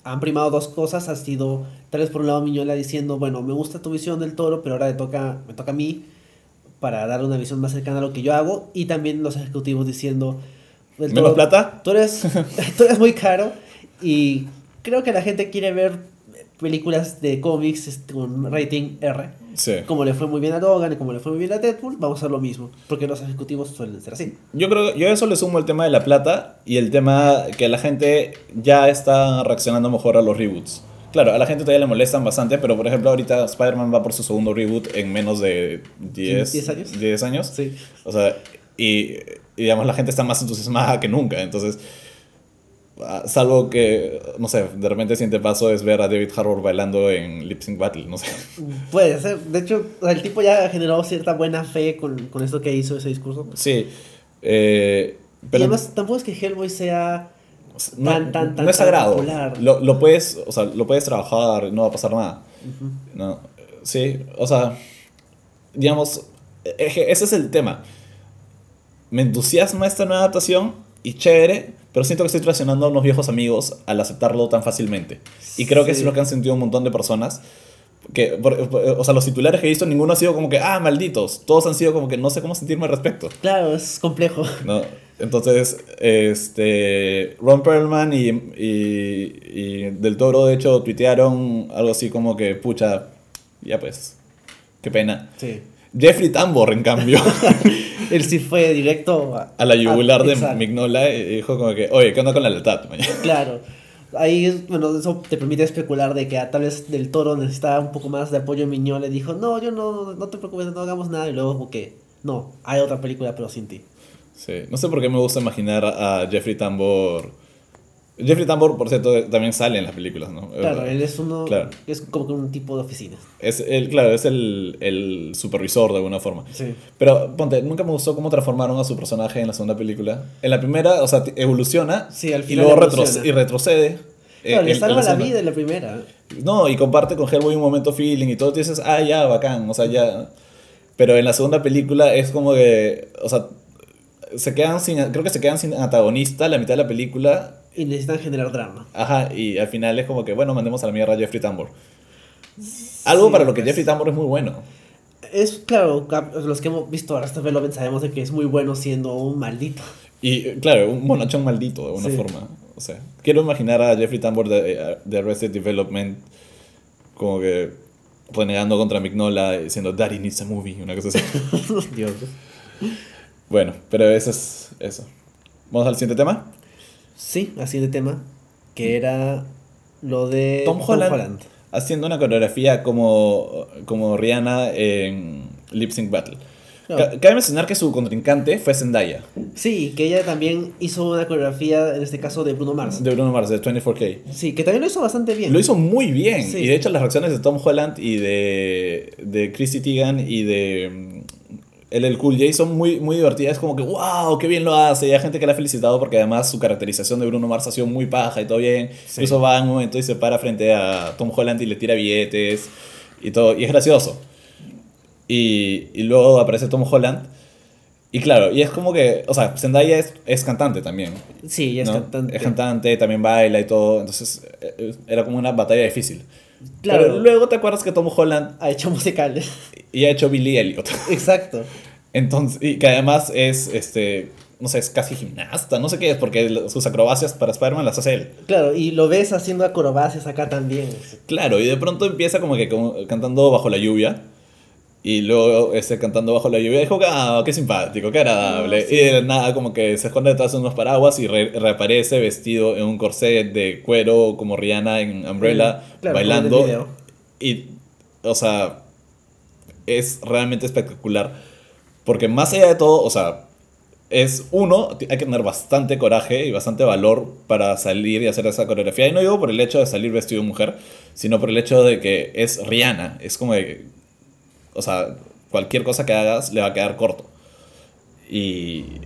[0.05, 3.53] han primado dos cosas, ha sido tal vez por un lado Miñola diciendo, bueno, me
[3.53, 6.05] gusta tu visión del toro, pero ahora le toca, me toca a mí
[6.79, 9.89] para dar una visión más cercana a lo que yo hago, y también los ejecutivos
[9.89, 10.39] diciendo,
[10.97, 11.81] del ¿Menos plata?
[11.83, 12.29] Tú eres,
[12.77, 13.51] tú eres muy caro
[14.01, 14.47] y
[14.83, 15.99] creo que la gente quiere ver
[16.59, 19.31] películas de cómics con rating R.
[19.55, 19.77] Sí.
[19.87, 22.19] Como le fue muy bien a Logan como le fue muy bien a Deadpool, vamos
[22.19, 24.35] a hacer lo mismo, porque los ejecutivos suelen ser así.
[24.53, 27.45] Yo creo yo a eso le sumo el tema de la plata y el tema
[27.57, 30.83] que la gente ya está reaccionando mejor a los reboots.
[31.13, 34.13] Claro, a la gente todavía le molestan bastante, pero por ejemplo ahorita Spider-Man va por
[34.13, 36.99] su segundo reboot en menos de 10, ¿Diez años?
[36.99, 37.53] 10 años.
[37.55, 37.77] Sí.
[38.03, 38.37] O sea,
[38.77, 39.13] y,
[39.57, 41.79] y digamos la gente está más entusiasmada que nunca, entonces
[43.27, 47.11] salvo que, no sé, de repente el siguiente paso es ver a David Harbour bailando
[47.11, 48.27] en Lip Sync Battle, no sé.
[48.91, 49.39] Puede ser.
[49.41, 53.09] De hecho, el tipo ya generó cierta buena fe con, con esto que hizo ese
[53.09, 53.49] discurso.
[53.55, 53.89] Sí,
[54.43, 57.31] eh, y pero además, tampoco es que Hellboy sea.
[57.97, 59.25] no, tan, tan, tan, no es sagrado.
[59.61, 62.43] Lo, lo puedes, o sea, lo puedes trabajar, no va a pasar nada.
[63.15, 63.41] No,
[63.83, 64.79] sí, o sea,
[65.75, 66.23] digamos,
[66.79, 67.83] ese es el tema.
[69.11, 73.29] Me entusiasma esta nueva adaptación y chévere, pero siento que estoy traicionando a unos viejos
[73.29, 75.21] amigos al aceptarlo tan fácilmente.
[75.57, 77.41] Y creo que eso es lo que han sentido un montón de personas.
[78.13, 81.47] Que, o sea, los titulares que he visto, ninguno ha sido como que, ah, malditos.
[81.47, 83.29] Todos han sido como que no sé cómo sentirme al respecto.
[83.41, 84.43] Claro, es complejo.
[84.65, 84.83] ¿no?
[85.21, 92.37] Entonces, este, Ron Perlman y, y, y Del Toro, de hecho, tuitearon algo así como
[92.37, 93.07] que, pucha,
[93.63, 94.17] ya pues,
[94.83, 95.31] qué pena.
[95.37, 95.61] Sí.
[95.97, 97.21] Jeffrey Tambor, en cambio,
[98.11, 100.57] Él sí fue directo a, a la yugular a- de exacto.
[100.59, 103.61] Mignola y dijo como que, oye, ¿qué onda con la mañana?" Claro.
[104.17, 107.91] Ahí, bueno, eso te permite especular de que a tal vez del toro necesitaba un
[107.91, 109.03] poco más de apoyo Miñón.
[109.03, 111.29] Le dijo, no, yo no, no te preocupes, no hagamos nada.
[111.29, 113.81] Y luego, como que, no, hay otra película, pero sin ti.
[114.37, 117.31] Sí, no sé por qué me gusta imaginar a Jeffrey Tambor.
[118.17, 120.49] Jeffrey Tambor, por cierto, también sale en las películas, ¿no?
[120.51, 121.71] Claro, él es uno, Claro.
[121.87, 123.17] es como un tipo de oficina.
[123.41, 126.45] Es el, claro, es el, el supervisor de alguna forma.
[126.53, 126.75] Sí.
[126.97, 130.27] Pero, ponte, nunca me gustó cómo transformaron a su personaje en la segunda película.
[130.43, 132.09] En la primera, o sea, evoluciona.
[132.13, 133.11] Sí, al y final luego evoluciona.
[133.11, 133.99] retro- y retrocede.
[134.45, 136.03] Claro, eh, le en- salva la vida en la primera.
[136.45, 138.51] No, y comparte con Hellboy un momento feeling y todo.
[138.51, 139.69] Y dices, ah, ya, bacán.
[139.69, 140.31] O sea, ya.
[140.97, 143.09] Pero en la segunda película es como que.
[143.23, 143.47] O sea,
[144.37, 145.03] se quedan sin.
[145.11, 147.57] Creo que se quedan sin antagonista la mitad de la película.
[147.77, 148.87] Y necesitan generar drama.
[148.95, 151.69] Ajá, y al final es como que, bueno, mandemos a la mierda a Jeffrey Tambor.
[153.05, 153.67] Algo para lo que pues.
[153.71, 154.55] Jeffrey Tambor es muy bueno.
[155.33, 156.07] Es claro,
[156.45, 159.83] los que hemos visto Arrested Development sabemos de que es muy bueno siendo un maldito.
[160.23, 162.17] Y eh, claro, un monachón maldito de alguna Sí.
[162.17, 162.49] forma.
[162.77, 166.19] O sea, quiero imaginar a Jeffrey Tambor de, de Arrested Development
[167.15, 167.71] como que
[168.33, 171.19] renegando contra Mignola y diciendo Daddy needs a movie, una cosa así.
[171.97, 172.13] Dios.
[173.49, 175.07] bueno, pero eso es eso.
[175.71, 176.53] ¿Vamos al siguiente tema?
[177.17, 178.23] Sí, así de tema,
[178.75, 179.45] que era
[180.03, 181.41] lo de Tom Holland,
[181.73, 186.37] haciendo una coreografía como, como Rihanna en Lip Sync Battle.
[186.87, 189.23] Cabe mencionar que su contrincante fue Zendaya,
[189.55, 193.03] Sí, que ella también hizo una coreografía, en este caso de Bruno Mars.
[193.03, 194.19] de Bruno Mars, de 24K.
[194.31, 195.51] Sí, que también lo hizo bastante bien.
[195.53, 196.43] Lo hizo muy bien.
[196.45, 196.59] Sí.
[196.59, 201.14] Y de hecho las reacciones de Tom Holland y de, de Chrissy Teigen y de
[202.01, 203.55] mm, LL Cool J son muy, muy divertidas.
[203.55, 205.09] Es como que, wow, qué bien lo hace.
[205.09, 207.73] Y hay gente que la ha felicitado porque además su caracterización de Bruno Mars ha
[207.73, 208.91] sido muy paja y todo bien.
[209.07, 209.23] Sí.
[209.23, 211.95] Incluso va en un momento y se para frente a Tom Holland y le tira
[211.95, 212.69] billetes
[213.23, 213.57] y todo.
[213.59, 214.21] Y es gracioso.
[215.29, 217.27] Y, y luego aparece Tom Holland.
[218.15, 221.15] Y claro, y es como que, o sea, Zendaya es, es cantante también.
[221.49, 221.95] Sí, es ¿no?
[221.95, 222.37] cantante.
[222.37, 223.99] Es cantante, también baila y todo.
[223.99, 226.23] Entonces eh, era como una batalla difícil.
[226.83, 227.03] Claro.
[227.03, 229.51] Pero luego te acuerdas que Tom Holland Ha hecho musicales.
[229.93, 230.89] y ha hecho Billy Elliot.
[231.11, 231.63] Exacto.
[232.13, 236.17] Entonces, y que además es este no sé, es casi gimnasta, no sé qué es,
[236.17, 238.31] porque sus acrobacias para Spider-Man las hace él.
[238.47, 240.89] Claro, y lo ves haciendo acrobacias acá también.
[241.27, 244.23] Claro, y de pronto empieza como que como cantando bajo la lluvia.
[245.07, 248.87] Y luego este, cantando bajo la lluvia, dijo, ah, qué simpático, qué agradable.
[248.87, 248.95] Sí.
[248.95, 252.75] Y de nada como que se esconde detrás de unos paraguas y re- reaparece vestido
[252.75, 256.89] en un corset de cuero como Rihanna en Umbrella, claro, bailando.
[257.39, 257.67] Y,
[258.23, 258.85] o sea,
[259.87, 261.35] es realmente espectacular.
[262.05, 263.45] Porque más allá de todo, o sea,
[264.09, 268.67] es uno, hay que tener bastante coraje y bastante valor para salir y hacer esa
[268.67, 269.09] coreografía.
[269.09, 270.77] Y no digo por el hecho de salir vestido de mujer,
[271.13, 273.19] sino por el hecho de que es Rihanna.
[273.21, 273.93] Es como de,
[274.75, 275.17] o sea,
[275.51, 277.25] cualquier cosa que hagas le va a quedar corto.
[278.29, 279.01] Y,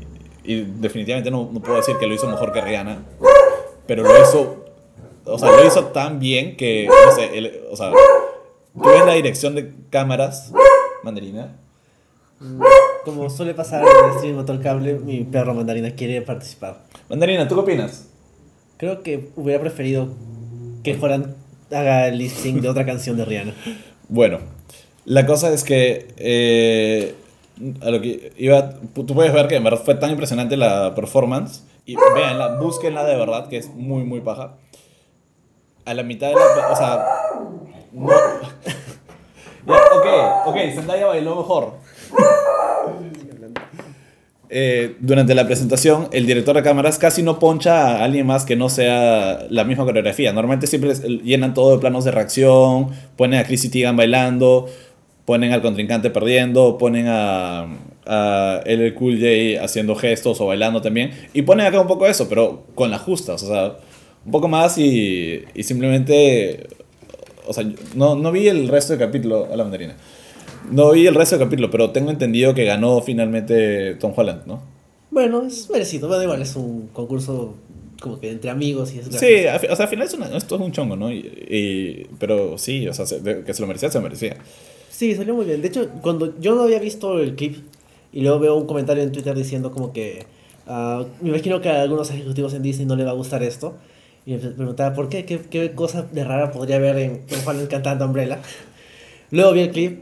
[0.45, 3.03] y definitivamente no, no puedo decir que lo hizo mejor que Rihanna,
[3.87, 4.65] pero lo hizo,
[5.25, 9.13] o sea, lo hizo tan bien que, no sé, el- o sea, tú ves la
[9.15, 10.53] dirección de cámaras,
[11.03, 11.57] mandarina,
[13.05, 16.85] Como suele pasar en el stream Mató el Cable, mi perro mandarina quiere participar.
[17.09, 18.09] mandarina, ¿tú qué opinas?
[18.77, 20.09] Creo que hubiera preferido
[20.85, 21.35] que Joran
[21.73, 23.55] haga el lip sync de otra canción de Rihanna.
[24.09, 24.39] Bueno,
[25.09, 27.15] la cosa es que eh,
[27.81, 31.65] a lo que iba, tú puedes ver que en verdad fue tan impresionante la performance
[31.87, 34.57] y véanla, búsquenla de verdad que es muy muy paja.
[35.87, 37.07] A la mitad de la, o sea,
[37.93, 38.09] no.
[39.67, 40.07] Ok,
[40.47, 41.75] ok, Zendaya bailó mejor.
[44.51, 48.57] Eh, durante la presentación, el director de cámaras casi no poncha a alguien más que
[48.57, 50.33] no sea la misma coreografía.
[50.33, 54.69] Normalmente siempre llenan todo de planos de reacción, ponen a Chrissy Teigen bailando,
[55.29, 57.67] ponen al contrincante perdiendo, ponen a,
[58.07, 61.11] a LL Cool J haciendo gestos o bailando también.
[61.35, 63.77] Y ponen acá un poco eso, pero con las justas, o sea,
[64.25, 66.67] un poco más y, y simplemente...
[67.47, 67.63] O sea,
[67.95, 69.97] no, no vi el resto del capítulo a la mandarina.
[70.71, 74.63] No vi el resto del capítulo, pero tengo entendido que ganó finalmente Tom Holland, ¿no?
[75.11, 76.09] Bueno, es merecido.
[76.09, 77.55] Bueno, igual es un concurso
[78.01, 80.61] como que entre amigos y es Sí, o sea, al final es una- esto es
[80.63, 81.13] un chongo, ¿no?
[81.13, 81.19] Y,
[81.51, 83.05] y- pero sí, o sea,
[83.45, 84.37] que se lo merecía, se lo merecía.
[84.91, 85.63] Sí, salió muy bien.
[85.63, 87.57] De hecho, cuando yo no había visto el clip
[88.13, 90.27] y luego veo un comentario en Twitter diciendo como que
[90.67, 93.75] ah, me imagino que a algunos ejecutivos en Disney no le va a gustar esto.
[94.27, 97.69] Y me preguntaba por qué, qué, qué cosa de rara podría haber en Tom Holland
[97.69, 98.41] cantando Umbrella.
[99.31, 100.01] Luego vi el clip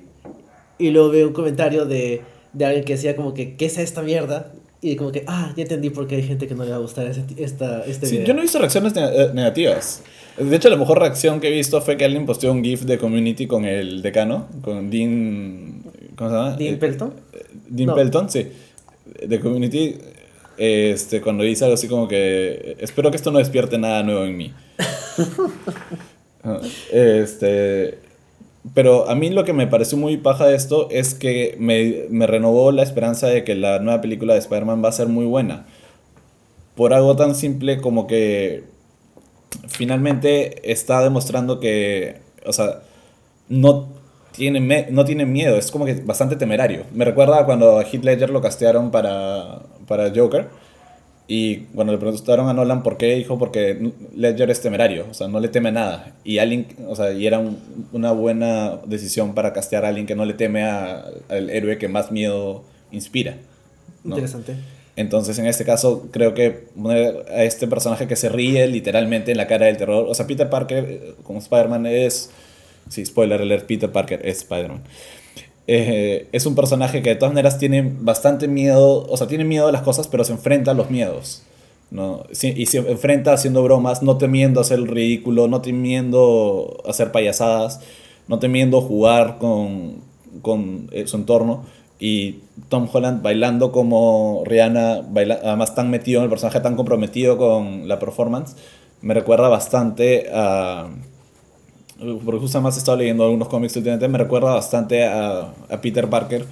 [0.78, 2.22] y luego veo un comentario de,
[2.52, 4.52] de alguien que decía como que, ¿qué es esta mierda?
[4.82, 6.80] Y como que, ah, ya entendí por qué hay gente que no le va a
[6.80, 8.26] gustar ese, esta, este Sí, video.
[8.28, 10.02] yo no he visto reacciones ne- eh, negativas.
[10.38, 12.98] De hecho, la mejor reacción que he visto fue que alguien posteó un GIF de
[12.98, 15.82] Community con el decano, con Dean.
[16.16, 16.56] ¿Cómo se llama?
[16.56, 17.14] ¿Dean Eh, Pelton?
[17.68, 17.94] Dean No.
[17.94, 18.48] Pelton, sí.
[19.26, 19.96] De Community,
[20.58, 22.76] este, cuando dice algo así como que.
[22.80, 24.52] Espero que esto no despierte nada nuevo en mí.
[26.44, 26.60] Ah,
[26.92, 27.98] este.
[28.74, 32.26] Pero a mí lo que me pareció muy paja de esto es que me, me
[32.28, 35.66] renovó la esperanza de que la nueva película de Spider-Man va a ser muy buena.
[36.76, 38.62] Por algo tan simple como que
[39.68, 42.80] finalmente está demostrando que, o sea,
[43.48, 43.88] no
[44.32, 46.84] tiene, no tiene miedo, es como que bastante temerario.
[46.92, 50.48] Me recuerda a cuando a Heath Ledger lo castearon para, para Joker
[51.28, 55.26] y cuando le preguntaron a Nolan por qué, dijo porque Ledger es temerario, o sea,
[55.28, 56.12] no le teme nada.
[56.22, 57.58] Y alguien, o sea, y era un-
[57.92, 61.88] una buena decisión para castear a alguien que no le teme a- al héroe que
[61.88, 63.38] más miedo inspira.
[64.04, 64.54] Interesante.
[64.96, 66.68] Entonces, en este caso, creo que
[67.30, 70.06] a este personaje que se ríe literalmente en la cara del terror.
[70.08, 72.30] O sea, Peter Parker eh, como Spider-Man es.
[72.88, 74.82] Sí, spoiler alert: Peter Parker es Spider-Man.
[75.68, 79.06] Eh, es un personaje que de todas maneras tiene bastante miedo.
[79.08, 81.42] O sea, tiene miedo a las cosas, pero se enfrenta a los miedos.
[81.90, 82.24] ¿no?
[82.30, 87.80] Y se enfrenta haciendo bromas, no temiendo hacer el ridículo, no temiendo hacer payasadas,
[88.28, 89.98] no temiendo jugar con,
[90.42, 91.64] con eh, su entorno.
[91.98, 97.38] Y Tom Holland bailando como Rihanna, baila- además tan metido en el personaje, tan comprometido
[97.38, 98.56] con la performance,
[99.02, 100.88] me recuerda bastante a...
[101.98, 106.08] Porque justo además he estado leyendo algunos cómics últimamente, me recuerda bastante a, a Peter
[106.10, 106.44] Parker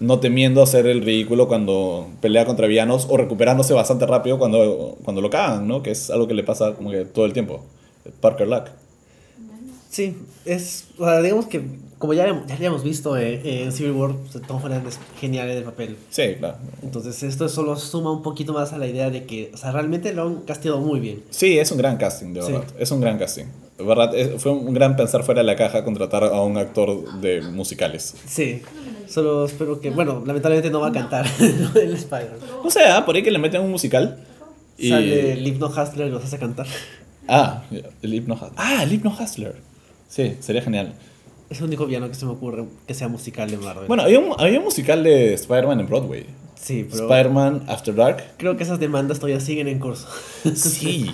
[0.00, 5.22] no temiendo hacer el ridículo cuando pelea contra villanos o recuperándose bastante rápido cuando, cuando
[5.22, 5.82] lo cagan, ¿no?
[5.84, 7.64] Que es algo que le pasa como que todo el tiempo.
[8.20, 8.64] Parker Luck.
[9.88, 11.62] Sí, es, o sea, digamos que
[12.04, 15.48] como ya, ya habíamos visto eh, en Civil War, o sea, Tom Holland es genial
[15.48, 15.96] en el papel.
[16.10, 16.58] Sí, claro.
[16.82, 20.12] Entonces esto solo suma un poquito más a la idea de que, o sea, realmente
[20.12, 21.22] lo han castigado muy bien.
[21.30, 22.52] Sí, es un gran casting, de Sí.
[22.52, 22.66] verdad.
[22.78, 23.44] Es un gran casting.
[23.78, 27.20] De verdad, es- fue un gran pensar fuera de la caja contratar a un actor
[27.22, 28.14] de musicales.
[28.26, 28.60] Sí,
[29.08, 31.24] solo espero que, bueno, lamentablemente no va a cantar
[31.74, 32.36] el Spider.
[32.62, 34.18] No sé, ah, por ahí que le meten un musical.
[34.76, 34.90] Y...
[34.90, 36.66] Sale el Hypno Hustler y los hace cantar.
[37.28, 37.62] Ah,
[38.02, 38.52] el Hypno Hustler.
[38.56, 39.54] Ah, el Hypno Hustler.
[40.06, 40.92] Sí, sería genial.
[41.50, 43.86] Es el único villano que se me ocurre que sea musical de Marvel.
[43.86, 46.26] Bueno, había un, había un musical de Spider-Man en Broadway.
[46.54, 48.24] Sí, pero Spider-Man After Dark.
[48.38, 50.08] creo que esas demandas todavía siguen en curso.
[50.54, 51.10] Sí,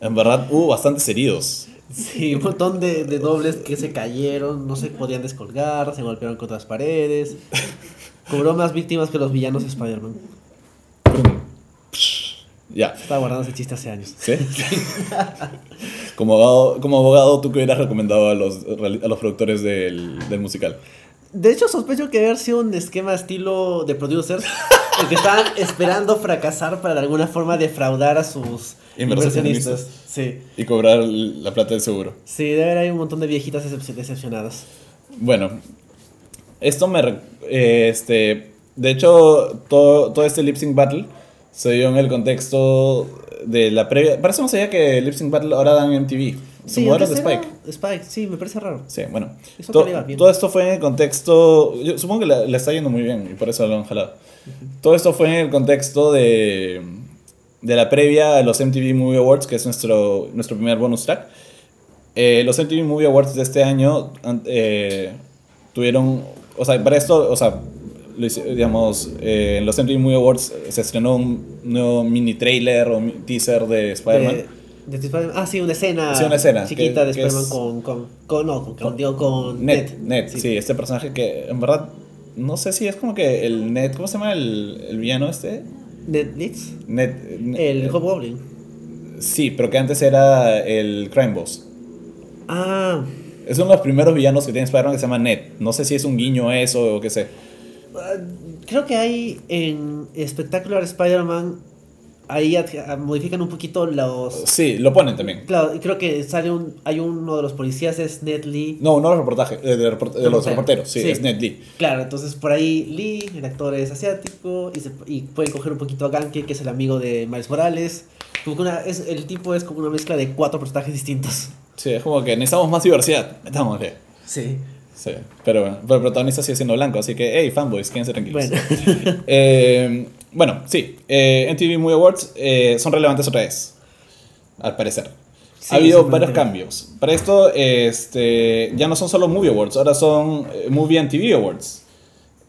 [0.00, 1.68] en verdad hubo bastantes heridos.
[1.92, 6.36] Sí, un montón de, de dobles que se cayeron, no se podían descolgar, se golpearon
[6.36, 7.36] contra las paredes.
[8.30, 10.14] Cobró más víctimas que los villanos de Spider-Man.
[12.72, 14.14] Ya, Estaba guardando ese chiste hace años.
[14.18, 14.34] ¿sí?
[16.16, 20.40] como, abogado, como abogado, ¿tú qué hubieras recomendado a los, a los productores del, del
[20.40, 20.76] musical?
[21.32, 24.44] De hecho, sospecho que haber sido un esquema estilo de producers,
[25.00, 29.86] el que estaban esperando fracasar para de alguna forma defraudar a sus Inversionistas.
[30.06, 32.14] Sí, Y cobrar la plata del seguro.
[32.24, 34.64] sí, debe haber un montón de viejitas decep- decepcionadas.
[35.18, 35.60] Bueno,
[36.60, 37.00] esto me...
[37.48, 41.06] eh, este, de hecho, todo, todo este lip sync battle
[41.52, 43.08] se dio en el contexto
[43.44, 44.20] de la previa...
[44.20, 46.36] Parece más allá que lip sync battle ahora dan MTV.
[46.66, 47.48] Se Sí, mudaron de Spike.
[47.68, 48.82] Spike, sí, me parece raro.
[48.86, 49.30] Sí, bueno.
[49.58, 50.16] Eso To- bien.
[50.16, 51.74] todo esto fue en el contexto...
[51.82, 54.14] Yo supongo que le, está yendo muy bien y por eso lo han jalado.
[54.80, 56.82] Todo esto fue en el contexto de,
[57.62, 61.26] de la previa a los MTV Movie Awards, que es nuestro, nuestro primer bonus track.
[62.14, 64.12] Eh, los MTV Movie Awards de este año
[64.44, 65.12] eh,
[65.72, 66.22] tuvieron...
[66.58, 67.54] O sea, para esto, o sea,
[68.18, 73.66] digamos, eh, en los MTV Movie Awards se estrenó un nuevo mini trailer o teaser
[73.66, 74.36] de Spider-Man.
[74.36, 75.32] De- de Spider-Man.
[75.36, 76.14] ah, sí, una escena.
[76.14, 78.46] Sí, una escena, Chiquita que- de Spider-Man con, con, con.
[78.46, 80.24] No, con, con, digo, con Ned, Ned.
[80.26, 80.56] Ned, sí.
[80.56, 81.90] este personaje que en verdad
[82.36, 85.62] no sé si es como que el Ned, ¿cómo se llama el, el villano este?
[86.06, 86.72] Ned Leeds.
[86.88, 88.38] Ned, Ned- El eh, Hobgoblin.
[89.20, 91.66] Sí, pero que antes era el Crime Boss.
[92.48, 93.04] Ah,
[93.46, 95.38] Es uno de los primeros villanos que tiene Spider-Man que se llama Ned.
[95.58, 97.26] No sé si es un guiño a eso o qué sé.
[98.66, 101.60] Creo que hay en Spectacular Spider-Man.
[102.28, 104.44] Ahí ah, modifican un poquito los.
[104.46, 105.42] Sí, lo ponen también.
[105.46, 106.76] Claro, y creo que sale un.
[106.84, 108.78] Hay uno de los policías, es Ned Lee.
[108.80, 110.50] No, no los reportajes, eh, de, report- de los Reportero.
[110.50, 111.10] reporteros, sí, Sí.
[111.10, 111.60] es Ned Lee.
[111.76, 115.78] Claro, entonces por ahí Lee, el actor es asiático, y, se- y pueden coger un
[115.78, 118.04] poquito a Ganke, que es el amigo de Miles Morales.
[118.44, 121.48] Como que una, es, el tipo es como una mezcla de cuatro personajes distintos.
[121.74, 123.38] Sí, es como que necesitamos más diversidad.
[123.42, 123.94] Metámosle.
[124.24, 124.56] Sí.
[125.00, 125.12] Sí,
[125.46, 128.50] pero bueno, pero el protagonista sigue siendo blanco, así que, hey, fanboys, quédense tranquilos.
[128.50, 129.22] Bueno.
[129.26, 133.76] Eh, bueno, sí, eh, MTV Movie Awards eh, son relevantes otra vez,
[134.60, 135.10] al parecer.
[135.58, 136.92] Sí, ha habido varios cambios.
[137.00, 141.32] Para esto, este, ya no son solo Movie Awards, ahora son eh, Movie and TV
[141.32, 141.86] Awards.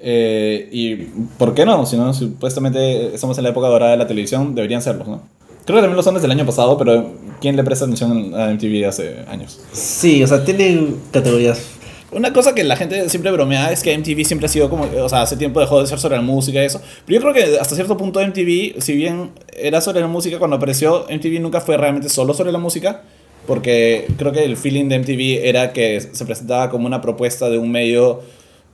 [0.04, 0.96] Y
[1.38, 1.86] ¿por qué no?
[1.86, 5.22] Si no, supuestamente estamos en la época dorada de la televisión, deberían serlos, ¿no?
[5.64, 8.50] Creo que también lo son desde el año pasado, pero ¿quién le presta atención a
[8.50, 9.62] MTV hace años?
[9.72, 11.62] Sí, o sea, tienen categorías.
[12.12, 15.08] Una cosa que la gente siempre bromea es que MTV siempre ha sido como, o
[15.10, 16.82] sea, hace tiempo dejó de ser sobre la música y eso.
[17.06, 20.58] Pero yo creo que hasta cierto punto MTV, si bien era sobre la música cuando
[20.58, 23.04] apareció, MTV nunca fue realmente solo sobre la música.
[23.47, 27.58] Porque creo que el feeling de MTV era que se presentaba como una propuesta de
[27.58, 28.21] un medio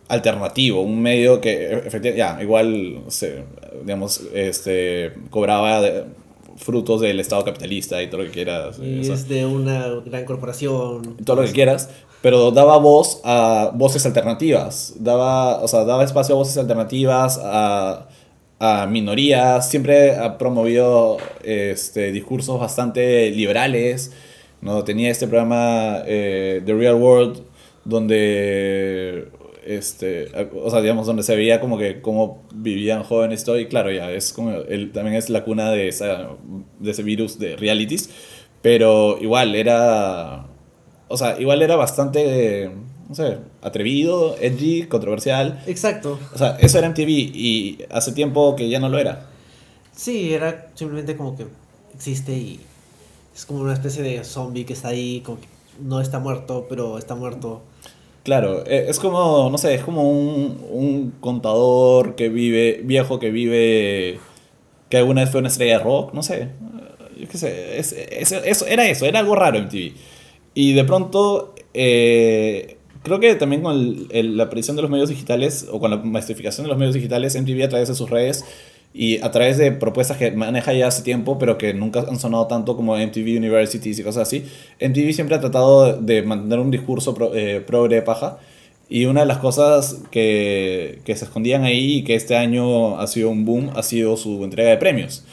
[0.10, 3.44] alternativo, un medio que efectivamente, ya, igual, se,
[3.84, 6.04] digamos, este, cobraba de-
[6.58, 8.80] frutos del Estado capitalista y todo lo que quieras.
[8.80, 11.18] Y sea es de una gran corporación.
[11.24, 11.90] todo lo que quieras,
[12.22, 18.08] pero daba voz a voces alternativas, daba, o sea, daba espacio a voces alternativas, a,
[18.60, 24.12] a minorías, siempre ha promovido este, discursos bastante liberales,
[24.62, 24.84] ¿no?
[24.84, 27.44] tenía este programa eh, The Real World,
[27.86, 29.30] donde,
[29.68, 33.68] este, o sea, digamos, donde se veía como que cómo vivían jóvenes y todo, y
[33.68, 36.30] claro, ya, es como, el, también es la cuna de, esa,
[36.80, 38.10] de ese virus de realities,
[38.62, 40.48] pero igual era
[41.10, 42.70] o sea, igual era bastante,
[43.08, 45.62] no sé, atrevido, edgy, controversial.
[45.66, 46.20] Exacto.
[46.34, 49.28] O sea, eso era MTV y hace tiempo que ya no lo era.
[49.96, 51.48] Sí, era simplemente como que
[51.96, 52.60] existe y
[53.34, 55.48] es como una especie de zombie que está ahí, como que
[55.82, 57.62] no está muerto, pero está muerto.
[58.28, 63.32] Claro, eh, es como, no sé, es como un, un contador que vive, viejo que
[63.32, 64.20] vive,
[64.90, 66.50] que alguna vez fue una estrella de rock, no sé.
[67.18, 67.94] Yo qué sé, es,
[68.68, 69.94] era eso, era algo raro MTV.
[70.56, 75.10] Y de pronto, eh, creo que también con el- el- la aparición de los medios
[75.10, 78.46] digitales o con la masificación de los medios digitales, MTV a través de sus redes
[78.98, 82.48] y a través de propuestas que maneja ya hace tiempo, pero que nunca han sonado
[82.48, 84.44] tanto como MTV Universities y cosas así,
[84.82, 88.40] MTV siempre ha tratado de mantener un discurso pro, eh, progre paja.
[88.90, 93.06] Y una de las cosas que, que se escondían ahí y que este año ha
[93.06, 95.24] sido un boom ha sido su entrega de premios.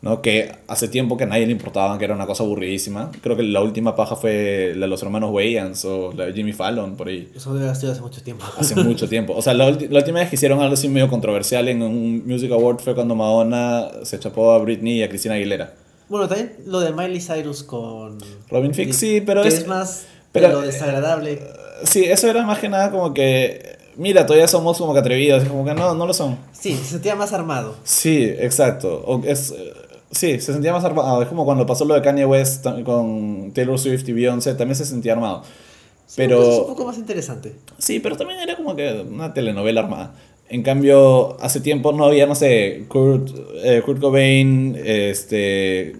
[0.00, 0.22] ¿No?
[0.22, 3.10] Que hace tiempo que a nadie le importaba, que era una cosa aburridísima.
[3.22, 6.52] Creo que la última paja fue la de los hermanos Wayans o la de Jimmy
[6.52, 7.28] Fallon, por ahí.
[7.34, 8.44] Eso debe haber sido hace mucho tiempo.
[8.56, 9.34] Hace mucho tiempo.
[9.36, 12.52] O sea, la, la última vez que hicieron algo así medio controversial en un Music
[12.52, 15.74] Award fue cuando Madonna se chapó a Britney y a Cristina Aguilera.
[16.08, 18.18] Bueno, también lo de Miley Cyrus con...
[18.50, 21.42] Robin Thicke, sí, pero que es- es, más pero- de lo desagradable.
[21.84, 25.64] Sí, eso era más que nada como que mira, todavía somos como que atrevidos, como
[25.64, 26.38] que no, no lo son.
[26.52, 27.74] Sí, se sentía más armado.
[27.84, 29.02] Sí, exacto.
[29.06, 29.72] O es, eh,
[30.10, 31.22] sí, se sentía más armado.
[31.22, 34.84] Es como cuando pasó lo de Kanye West con Taylor Swift y Beyoncé, también se
[34.84, 35.42] sentía armado.
[36.06, 37.54] Sí, Pero- es un poco más interesante.
[37.78, 40.14] Sí, pero también era como que una telenovela armada.
[40.48, 43.28] En cambio, hace tiempo no había, no sé, Kurt,
[43.62, 45.96] eh, Kurt Cobain este,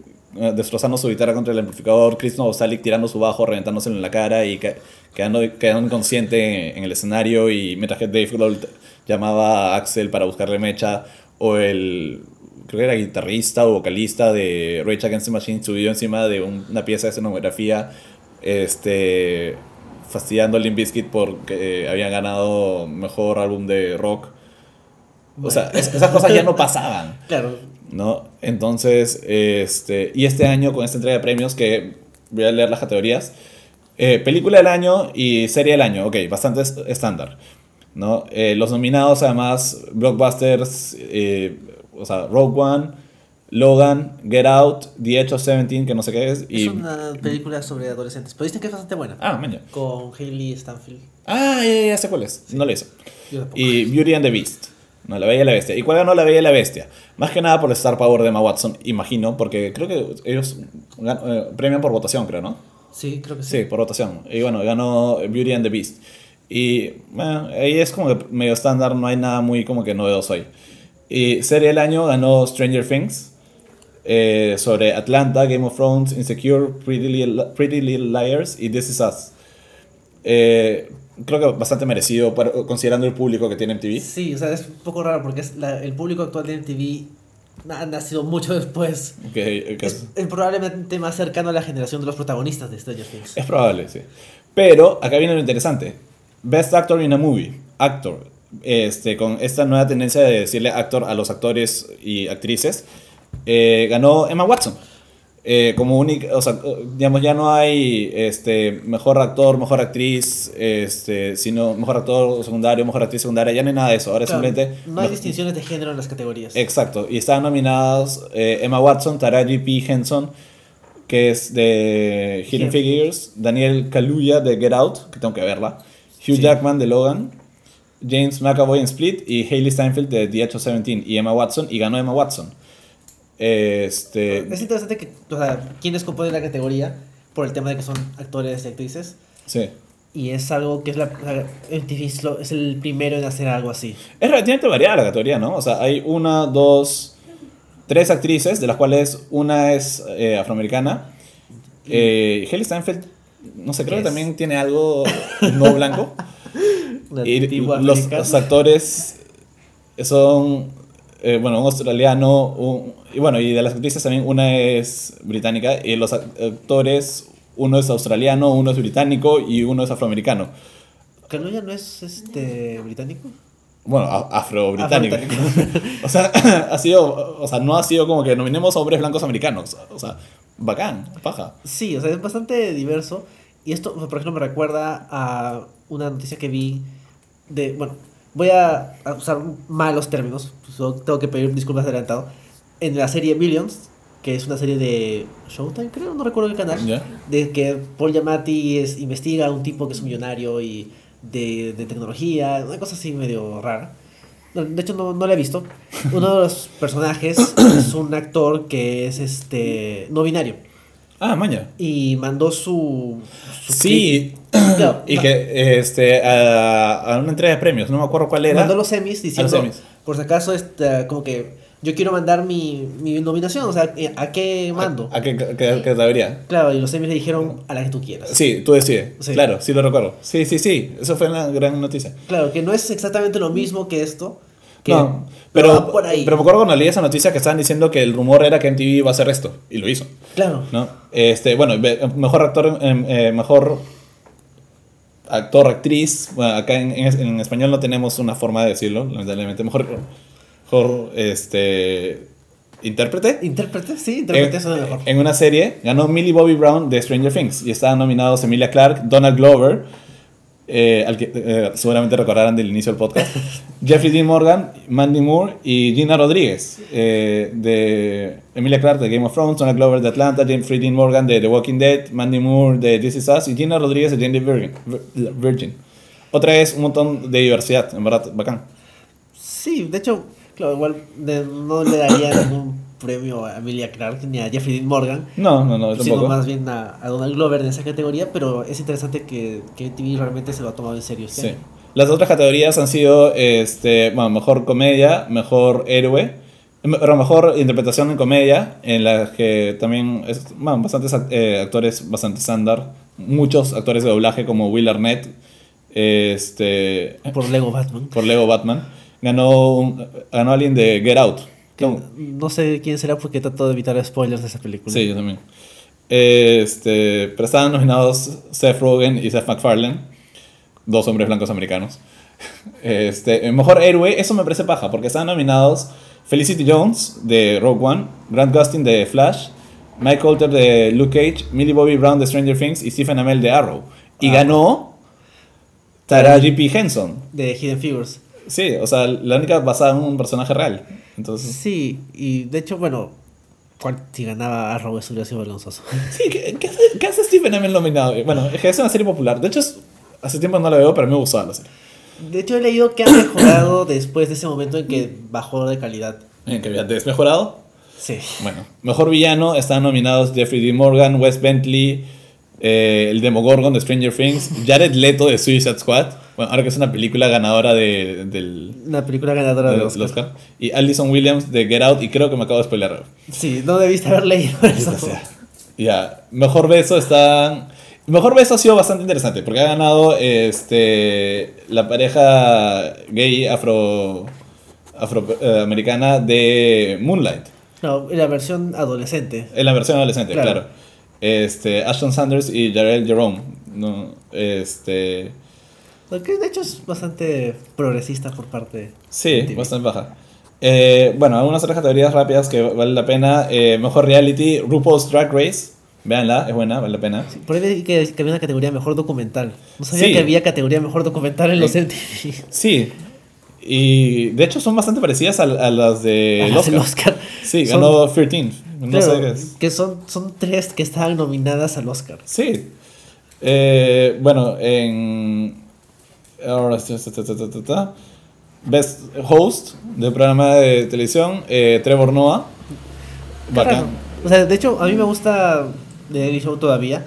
[0.55, 4.47] destrozando su guitarra contra el amplificador, Chris Novoselic tirando su bajo, reventándoselo en la cara
[4.47, 4.77] y ca-
[5.15, 8.59] quedando, quedando inconsciente en, en el escenario y mientras que Dave Grohl
[9.07, 11.05] llamaba a Axel para buscarle mecha
[11.39, 12.23] o el
[12.67, 16.67] creo que era guitarrista o vocalista de Rage Against the Machine subió encima de un-
[16.71, 17.91] una pieza de escenografía
[18.43, 19.57] este
[20.09, 24.29] fastidiando a Limp Bizkit porque eh, habían ganado mejor álbum de rock.
[25.43, 27.59] O sea, es- esas cosas ya no pasaban, Claro,
[27.93, 28.29] ¿no?
[28.41, 31.95] Entonces, este, y este año con esta entrega de premios que
[32.31, 33.35] voy a leer las categorías,
[33.99, 37.37] eh, película del año y serie del año, ok, bastante es- estándar,
[37.95, 38.25] ¿no?
[38.31, 41.57] Eh, los nominados además, blockbusters, eh,
[41.99, 42.90] o sea, Rogue One,
[43.51, 46.66] Logan, Get Out, The Edge of Seventeen, que no sé qué es, y...
[46.66, 48.34] es una película sobre adolescentes.
[48.34, 49.16] Pero dicen que es bastante buena.
[49.20, 49.62] Ah, maña.
[49.70, 51.01] Con Hailey Stanfield.
[51.26, 52.53] Ah, ya, ya, ya sé cuál es.
[52.53, 52.86] No lo hizo.
[53.55, 54.66] Y Beauty and the Beast.
[55.07, 55.74] No, La Bella y la Bestia.
[55.74, 56.86] ¿Y cuál ganó La Bella y la Bestia?
[57.16, 60.59] Más que nada por el Star Power de Emma Watson, imagino, porque creo que ellos
[61.03, 62.59] eh, premian por votación, creo, ¿no?
[62.92, 63.59] Sí, creo que sí.
[63.59, 64.20] Sí, por votación.
[64.30, 66.03] Y bueno, ganó Beauty and the Beast.
[66.51, 70.34] Y bueno, ahí es como que medio estándar, no hay nada muy como que novedoso
[70.34, 70.46] ahí.
[71.09, 73.33] Y serie del año ganó Stranger Things.
[74.11, 79.01] eh, sobre Atlanta, Game of Thrones, Insecure, Pretty Little, Pretty Little Liars y This Is
[79.01, 79.33] Us.
[80.25, 80.91] Eh,
[81.27, 84.01] creo que bastante merecido para- considerando el público que tiene MTV.
[84.01, 87.07] Sí, o sea, es un poco raro porque es la- el público actual de MTV
[87.71, 89.17] ha nacido mucho después.
[89.35, 93.05] Que Es, es, es probablemente más cercano a la generación de los protagonistas de Stranger
[93.07, 93.37] Things.
[93.37, 94.01] es probable, sí.
[94.55, 95.95] Pero acá viene lo interesante.
[96.43, 97.53] Best Actor in a Movie.
[97.79, 98.27] Actor.
[98.62, 102.84] Este, con esta nueva tendencia de decirle actor a los actores y actrices,
[103.46, 104.74] eh, ganó Emma Watson.
[105.51, 106.59] Eh, como única, o sea,
[106.96, 113.03] digamos, ya no hay este, mejor actor, mejor actriz, este, sino mejor actor secundario, mejor
[113.05, 114.12] actriz secundaria, ya no hay nada de eso.
[114.12, 114.78] Ahora Claro, simplemente.
[114.86, 116.55] no hay distinciones de género en las categorías.
[116.55, 119.84] Exacto, y estaban nominadas eh, Emma Watson, Taraji P.
[119.90, 120.30] Henson,
[121.07, 125.78] que es de Hidden Hidden Figures, Daniel Kaluuya de Get Out, que tengo que verla,
[126.26, 126.40] Hugh Sí.
[126.42, 127.30] Jackman de Logan,
[128.07, 131.66] James McAvoy en Split y Hailey Steinfeld de The Edge of Seventeen y Emma Watson,
[131.70, 132.53] y ganó Emma Watson.
[133.38, 136.96] Este, Es interesante que, o sea, quienes componen la categoría
[137.34, 139.16] por el tema de que son actores y actrices.
[139.46, 139.70] sí.
[140.14, 141.11] Y es algo que es la.
[141.70, 143.94] MTV es el primero en hacer algo así.
[144.18, 145.55] Es relativamente variada la categoría, ¿no?
[145.55, 147.14] O sea, hay una, dos,
[147.86, 151.11] tres actrices, de las cuales una es eh, afroamericana.
[151.86, 153.05] Eh, Hailey Steinfeld,
[153.57, 155.05] no sé, creo que también tiene algo
[155.53, 156.14] no blanco.
[157.25, 159.21] y los, actores
[160.03, 160.69] son,
[161.23, 165.85] eh, bueno, un australiano, un- y bueno, y de las actrices también una es británica,
[165.85, 170.49] y los act- actores, uno es australiano, uno es británico y uno es afroamericano.
[171.29, 173.29] ¿Kaluuya no es este británico?
[173.85, 175.17] Bueno, afro-británico.
[176.05, 176.27] O sea,
[176.71, 179.77] ha sido, o sea, no ha sido como que nominemos a hombres blancos americanos.
[179.91, 180.19] O sea,
[180.59, 181.55] bacán, paja.
[181.65, 183.27] Sí, o sea, es bastante diverso.
[183.65, 186.83] Y esto, por ejemplo, me recuerda a una noticia que vi
[187.49, 187.72] de.
[187.72, 187.94] Bueno,
[188.34, 189.38] voy a, a usar
[189.68, 192.28] malos términos, so tengo que pedir disculpas de adelantado.
[192.80, 193.90] En la serie Billions,
[194.22, 196.78] que es una serie de Showtime, creo, no recuerdo el canal,
[197.28, 200.92] de que Paul Giamatti es, investiga a un tipo que es un millonario y
[201.22, 203.94] de, de tecnología, una cosa así medio rara.
[204.55, 205.64] De hecho, no, no la he visto.
[206.12, 210.68] Uno de los personajes es un actor que es este no binario
[211.21, 211.69] Ah, maña.
[211.79, 213.21] y mandó su,
[213.66, 214.79] su Sí, clip.
[215.07, 218.61] Y que este, a, a una entrega de premios, no me acuerdo cuál era.
[218.61, 219.83] mandó los semis diciendo semis.
[220.05, 224.12] por si acaso este, como que yo quiero mandar mi, mi nominación o sea eh,
[224.16, 226.41] a qué mando ¿A qué qué- qué categoría?
[226.49, 229.12] claro y los semis le dijeron a la que tú quieras Sí, tú decides.
[229.21, 229.33] Sí.
[229.35, 230.14] Claro, sí lo recuerdo.
[230.21, 230.97] Sí, sí, sí.
[231.01, 232.14] Eso fue una gran noticia.
[232.27, 234.41] claro que no es exactamente lo mismo que esto
[234.97, 237.59] no, pero pero, va por ahí pero me acuerdo cuando leí esa noticia que estaban
[237.59, 239.55] diciendo que el rumor era que MTV iba a hacer esto.
[239.70, 240.07] Y lo hizo.
[240.34, 240.89] claro ¿no?
[241.12, 241.74] Este, bueno,
[242.16, 243.78] mejor actor, em, eh, mejor
[245.28, 246.30] actor, actriz.
[246.34, 249.64] Bueno, acá en, en- en español no tenemos una forma de decirlo, lamentablemente.
[249.64, 249.86] Mejor,
[250.64, 252.28] mejor este,
[252.82, 253.39] intérprete.
[253.43, 257.32] intérprete sí intérprete En, suena mejor en una serie ganó Millie Bobby Brown de Stranger
[257.32, 259.84] Things y estaban nominados Emilia Clarke, Donald Glover,
[260.69, 263.35] eh, al que eh, seguramente recordarán del inicio del podcast,
[263.85, 269.33] Jeffrey Dean Morgan, Mandy Moore y Gina Rodríguez eh, de Emilia Clarke de Game of
[269.33, 272.99] Thrones, Donald Glover de Atlanta, Jeffrey Dean Morgan de The Walking Dead, Mandy Moore de
[272.99, 274.71] This Is Us y Gina Rodríguez de Jane the Virgin.
[274.87, 275.75] Vir- Virgin.
[276.31, 278.62] Otra es un montón de diversidad, en verdad, bacán.
[279.41, 284.38] Sí, de hecho, claro, igual de- no le daría ningún premio a Emilia Clarke ni
[284.40, 286.28] a Jeffrey Dean Morgan, No, no, no, sino tampoco.
[286.28, 290.16] más bien a, a Donald Glover en esa categoría, pero es interesante que, que TV
[290.18, 291.26] realmente se lo ha tomado en serio.
[291.26, 291.46] este Sí.
[291.49, 291.57] año.
[291.94, 296.34] Las otras categorías han sido, este, bueno, mejor comedia, mejor héroe,
[296.82, 302.09] me- pero mejor interpretación en comedia, en las que también, es, bueno, bastantes eh, actores
[302.11, 305.28] bastante estándar, muchos actores de doblaje como Will Arnett,
[305.94, 308.07] este, Por Lego Batman.
[308.09, 308.86] por Lego Batman,
[309.22, 309.96] ganó,
[310.30, 311.40] ganó alguien de Get Out.
[312.16, 314.93] No sé quién será porque trato de evitar spoilers de esa película.
[314.93, 315.39] Sí, yo también.
[316.09, 319.99] Este, pero estaban nominados Seth Rogen y Seth MacFarlane,
[320.87, 321.99] dos hombres blancos americanos.
[322.85, 325.89] Este, mejor héroe, eso me parece paja, porque estaban nominados
[326.26, 329.49] Felicity Jones de Rogue One, Grant Gustin de Flash,
[330.01, 333.51] Mike Colter de Luke Cage, Millie Bobby Brown de Stranger Things y Stephen Amell de
[333.51, 333.83] Arrow.
[334.20, 334.35] Y Ah.
[334.35, 334.95] ganó
[336.07, 336.66] Taraji P.
[336.79, 337.16] Henson.
[337.33, 338.20] De Hidden Figures.
[338.47, 340.87] Sí, o sea, la única basada en un personaje real.
[341.19, 343.11] Entonces, Sí, y de hecho, bueno,
[344.12, 345.83] si ganaba Arrow eso hubiera sido vergonzoso.
[346.11, 348.14] Sí, ¿qué, qué hace, qué hace Stephen Amell nominado?
[348.25, 349.41] Bueno, es que es una serie popular.
[349.41, 349.77] De hecho, es-
[350.23, 351.71] hace tiempo no la veo, pero me gustaba la serie.
[352.33, 355.79] De hecho, he leído que ha mejorado después de ese momento en que bajó de
[355.79, 356.19] calidad.
[356.47, 357.59] ¿En que había desmejorado?
[357.99, 358.19] Sí.
[358.43, 360.73] Bueno, mejor villano están nominados Jeffrey D.
[360.73, 362.05] Morgan, Wes Bentley,
[362.61, 366.07] eh, el Demogorgon de Stranger Things, Jared Leto de Suicide Squad.
[366.39, 370.05] Bueno, ahora que es una película ganadora de- del, Una película ganadora del de Oscar.
[370.05, 370.32] Oscar.
[370.61, 373.03] Y Allison Williams de Get Out, y creo que me acabo de spoiler.
[373.30, 374.97] Sí, no debiste haber leído eso.
[375.76, 377.68] Ya, mejor beso está.
[378.07, 384.24] Mejor beso ha sido bastante interesante porque ha ganado este la pareja gay afro
[384.97, 387.43] afroamericana de Moonlight
[387.82, 389.49] No, la versión adolescente.
[389.55, 390.53] en la versión adolescente, claro.
[390.53, 390.66] Claro.
[391.20, 393.43] Este Ashton Sanders y Jarell Jerome,
[393.74, 395.32] no, este
[396.11, 400.17] Lo que de hecho es bastante progresista por parte sí, de bastante baja.
[400.61, 403.47] Eh, bueno, algunas otras categorías rápidas que vale la pena.
[403.51, 405.73] Eh, mejor reality, RuPaul's Drag Race.
[406.05, 407.27] Véanla, es buena, vale la pena.
[407.47, 409.53] Por ahí vi que, que había una categoría mejor documental.
[409.79, 410.13] No sabía Sí.
[410.15, 411.79] que había categoría mejor documental en los Sí.
[411.81, 412.45] MTV.
[412.49, 412.93] Sí.
[413.61, 417.13] Y de hecho son bastante parecidas a, a las de el es el Oscar.
[417.13, 417.17] Oscar.
[417.43, 418.51] Sí, Son- ganó 13.
[418.81, 419.45] No Claro, sé qué es.
[419.59, 422.19] que son, son tres que estaban nominadas al Oscar.
[422.25, 422.69] Sí.
[423.41, 425.68] Eh, bueno, en.
[426.47, 426.78] Ahora.
[428.64, 432.47] Best Host del programa de televisión, eh, Trevor Noah.
[433.51, 433.86] Bacán.
[434.24, 435.68] O sea, de hecho, a mí me gusta
[436.12, 437.05] The Daily Show todavía.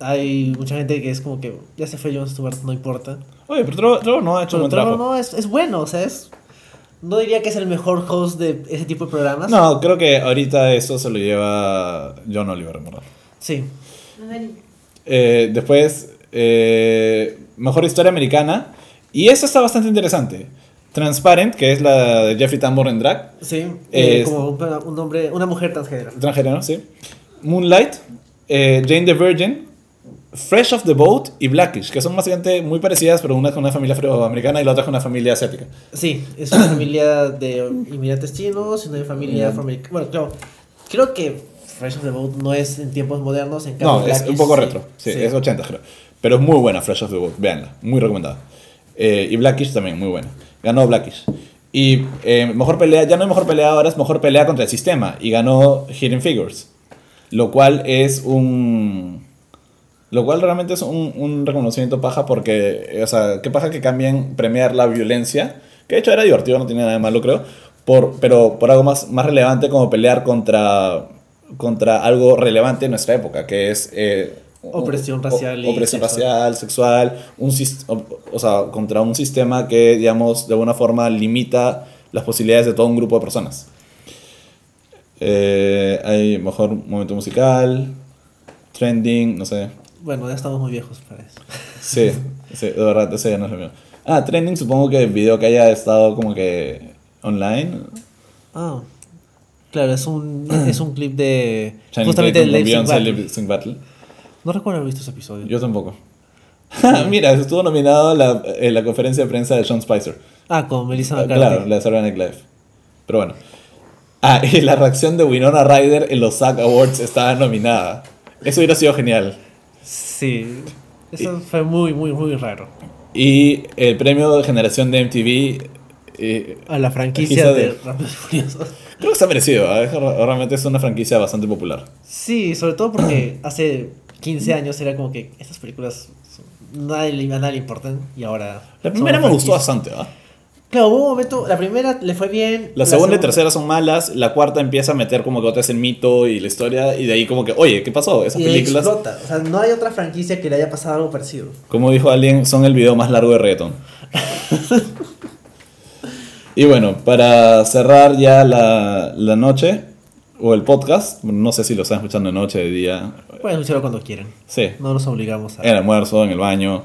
[0.00, 3.18] Hay mucha gente que es como que ya se fue Jon Stewart, no importa.
[3.46, 5.12] Oye, pero Trevor, Trevor Noah ha hecho un buen Trevor trabajo.
[5.12, 6.30] no es, es bueno, o sea, es.
[7.02, 9.50] No diría que es el mejor host de ese tipo de programas.
[9.50, 13.02] No, creo que ahorita eso se lo lleva John Oliver, en verdad.
[13.40, 13.64] Sí.
[15.04, 18.74] Eh, después, eh, Mejor Historia Americana.
[19.12, 20.46] Y eso está bastante interesante.
[20.92, 23.32] Transparent, que es la de Jeffrey Tambor en drag.
[23.40, 23.66] Sí.
[23.92, 26.10] eh, Es- como un, un hombre, una mujer transgénero.
[26.18, 26.80] Transgénero, sí.
[27.42, 27.94] Moonlight,
[28.48, 29.68] eh, Jane the Virgin,
[30.34, 33.62] Fresh of the Boat y Blackish, que son básicamente muy parecidas, pero una es con
[33.64, 35.66] una familia afroamericana y la otra es con una familia asiática.
[35.92, 37.56] Sí, es una familia de
[37.90, 39.88] inmigrantes chinos y una familia afroamericana.
[39.92, 40.32] Bueno, claro,
[40.90, 41.42] creo que
[41.78, 43.66] Fresh of the Boat no es en tiempos modernos.
[43.66, 44.60] En cambio, No, es Blackish un poco sí.
[44.60, 44.84] retro.
[44.96, 45.80] Sí, es 80, creo.
[46.22, 48.38] Pero es muy buena Fresh of the Boat, véanla, muy recomendada.
[48.96, 50.28] Eh, y Blackish también, muy buena.
[50.62, 51.24] Ganó Blackish.
[51.72, 54.70] Y eh, mejor pelea, ya no es mejor pelea ahora, es mejor pelea contra el
[54.70, 55.16] sistema.
[55.20, 56.70] Y ganó Hidden Figures.
[57.30, 59.26] Lo cual es un.
[60.10, 63.80] Lo cual realmente es un, un reconocimiento paja porque, eh, o sea, qué paja que
[63.80, 65.56] cambien premiar la violencia,
[65.88, 67.42] que de hecho era divertido, no tenía nada de malo, creo,
[67.86, 71.08] por, pero por algo más, más relevante como pelear contra,
[71.56, 73.90] contra algo relevante en nuestra época, que es...
[74.62, 76.22] Opresión o- racial y opresión sexual.
[76.22, 77.50] racial, sexual, un,
[77.88, 82.74] o, o sea, contra un sistema que, digamos, de alguna forma limita las posibilidades de
[82.74, 83.66] todo un grupo de personas.
[85.20, 87.92] Eh, hay mejor momento musical,
[88.76, 89.68] trending, no sé.
[90.00, 91.40] Bueno, ya estamos muy viejos para eso.
[91.80, 92.10] Sí,
[92.54, 93.70] sí, de verdad, ese ya no es lo mío.
[94.04, 96.90] Ah, trending supongo que el video que haya estado como que
[97.22, 97.80] online.
[98.52, 98.80] Ah,
[99.70, 101.76] claro, es un, es un clip de.
[102.04, 103.76] Justamente con Lip Sync Battle.
[104.44, 105.46] No recuerdo haber visto ese episodio.
[105.46, 105.94] Yo tampoco.
[107.08, 110.18] Mira, estuvo nominado a la, en la conferencia de prensa de Sean Spicer.
[110.48, 111.40] Ah, con Melissa Ah, McCarthy.
[111.46, 112.34] Claro, la de Saturday Night Live.
[113.06, 113.34] Pero bueno.
[114.22, 118.02] Ah, y la reacción de Winona Ryder en los SAG Awards estaba nominada.
[118.44, 119.36] Eso hubiera sido genial.
[119.82, 120.62] Sí.
[121.12, 122.68] Eso fue muy, muy, muy raro.
[123.14, 125.68] Y el premio de generación de MTV.
[126.18, 128.68] eh, A la franquicia de de- Furiosos.
[128.98, 129.64] creo que está merecido.
[129.76, 129.88] ¿eh?
[129.88, 131.84] Realmente es una franquicia bastante popular.
[132.02, 133.90] Sí, sobre todo porque hace
[134.22, 138.24] 15 años era como que estas películas son- nadie, le- a nadie le importan y
[138.24, 138.62] ahora...
[138.82, 140.08] La primera me gustó bastante, ¿ah?
[140.70, 142.72] Claro, hubo un momento, la primera le fue bien.
[142.76, 145.68] La segunda y tercera son malas, la cuarta empieza a meter como que otra vez
[145.68, 148.24] el mito y la historia, y de ahí como que, oye, ¿qué pasó?
[148.24, 149.18] Esas y películas, explota.
[149.22, 151.48] O sea, no hay otra franquicia que le haya pasado algo parecido.
[151.68, 153.72] como dijo alguien, son el video más largo de reggaeton.
[156.54, 159.84] y bueno, para cerrar ya la, la noche,
[160.40, 163.12] o el podcast, no sé si lo están escuchando de noche, de día,
[163.42, 164.28] Pueden escucharlo cuando quieran.
[164.46, 165.62] sí, No nos obligamos a...
[165.62, 166.84] en el almuerzo, en el baño,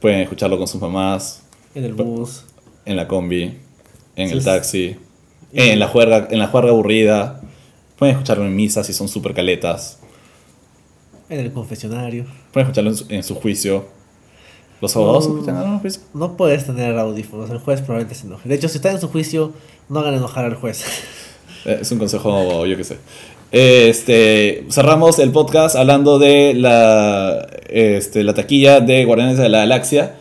[0.00, 1.42] pueden escucharlo con sus mamás,
[1.74, 2.44] En el bus.
[2.84, 3.58] en la combi,
[4.16, 4.96] en Sí, el taxi,
[5.52, 7.40] en la juerga, en la juerga aburrida.
[7.98, 9.98] Pueden escucharlo en misa si son súper caletas.
[11.28, 12.24] En el confesionario.
[12.52, 13.86] Pueden escucharlo en su, en su juicio.
[14.80, 15.34] ¿Los abogados No.
[15.34, 16.02] escuchan en juicio?
[16.14, 17.50] No puedes tener audífonos.
[17.50, 18.48] El juez probablemente se enoje.
[18.48, 19.52] De hecho, si están en su juicio,
[19.88, 20.84] no hagan enojar al juez.
[21.66, 22.96] Eh, Es un consejo, yo qué sé.
[23.52, 30.14] Este, cerramos el podcast hablando de la, este, la taquilla de Guardianes de la Galaxia.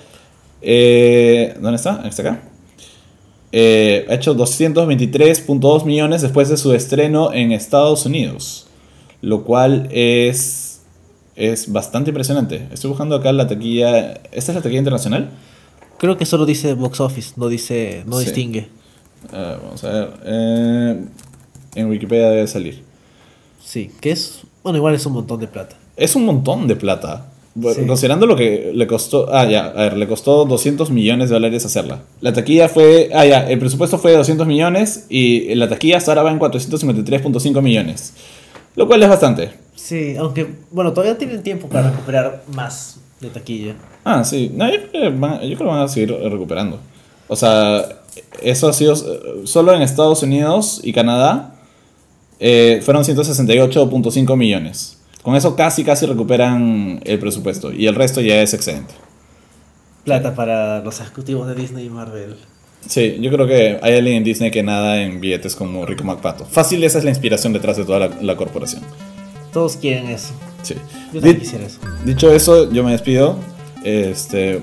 [0.62, 2.02] Eh, ¿Dónde está?
[2.08, 2.42] ¿Está acá?
[3.52, 8.68] Eh, ha hecho 223.2 millones después de su estreno en Estados Unidos.
[9.22, 10.82] Lo cual es,
[11.36, 12.68] es bastante impresionante.
[12.74, 14.14] Estoy buscando acá la taquilla.
[14.32, 15.30] ¿Esta es la taquilla internacional?
[16.00, 18.26] Creo que solo dice box office, no dice, no Sí.
[18.26, 18.70] distingue.
[19.34, 20.10] Ah, vamos a ver.
[20.26, 21.06] Eh,
[21.76, 22.89] en Wikipedia debe salir.
[23.64, 25.76] Sí, que es, bueno, igual es un montón de plata.
[25.97, 27.26] Es un montón de plata.
[27.55, 27.88] Bueno, Sí.
[27.88, 29.34] Considerando lo que le costó.
[29.34, 32.03] Ah, ya, a ver, le costó 200 millones de dólares hacerla.
[32.22, 33.10] La taquilla fue.
[33.14, 36.39] Ah, ya, el presupuesto fue de 200 millones y la taquilla hasta ahora va en
[36.39, 38.14] 453.5 millones.
[38.76, 39.51] Lo cual es bastante.
[39.76, 43.76] Sí, aunque, bueno, todavía tienen tiempo para recuperar más de taquilla.
[44.05, 44.51] Ah, sí.
[44.53, 46.80] No, yo, creo que van, yo creo que van a seguir recuperando.
[47.28, 47.84] O sea,
[48.41, 48.93] eso ha sido.
[48.93, 51.55] eh, Solo en Estados Unidos y Canadá
[52.40, 54.98] eh, fueron 168.5 millones.
[55.22, 57.72] Con eso casi, casi recuperan el presupuesto.
[57.74, 58.94] Y el resto ya es excedente.
[60.06, 62.38] Plata para los ejecutivos de Disney y Marvel.
[62.88, 66.46] Sí, yo creo que hay alguien en Disney que nada en billetes como Rico McPato.
[66.46, 68.82] Fácil, esa es la inspiración detrás de toda la, la corporación.
[69.52, 70.34] Todos quieren eso.
[70.62, 70.76] Sí.
[71.14, 71.80] Yo también quisiera eso.
[72.06, 73.38] dicho eso, yo me despido.
[73.84, 74.62] Este,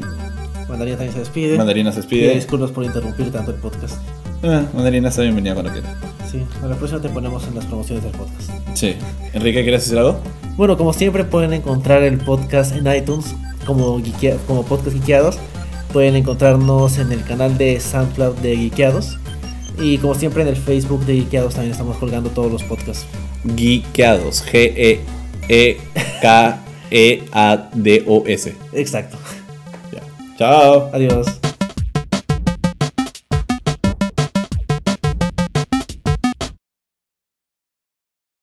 [0.69, 1.57] Mandarina también se despide.
[1.57, 2.35] Mandarina se Pide despide.
[2.37, 3.97] disculpas por interrumpir tanto el podcast.
[4.43, 5.95] Eh, Mandarina está bienvenida cuando quiera.
[6.31, 8.51] Sí, a la próxima te ponemos en las promociones del podcast.
[8.75, 8.95] Sí.
[9.33, 10.19] Enrique, ¿quieres decir algo?
[10.57, 13.27] Bueno, como siempre pueden encontrar el podcast en iTunes
[13.64, 15.39] como, geekea- como podcast Geekeados.
[15.93, 19.19] Pueden encontrarnos en el canal de SoundCloud de Geekeados.
[19.79, 23.07] Y como siempre en el Facebook de Geekeados también estamos colgando todos los podcasts.
[23.57, 24.43] Geekeados.
[27.27, 28.55] G-E-E-K-E-A-D-O-S.
[28.73, 29.17] Exacto.
[30.37, 30.91] Chao.
[30.93, 31.55] Adiós.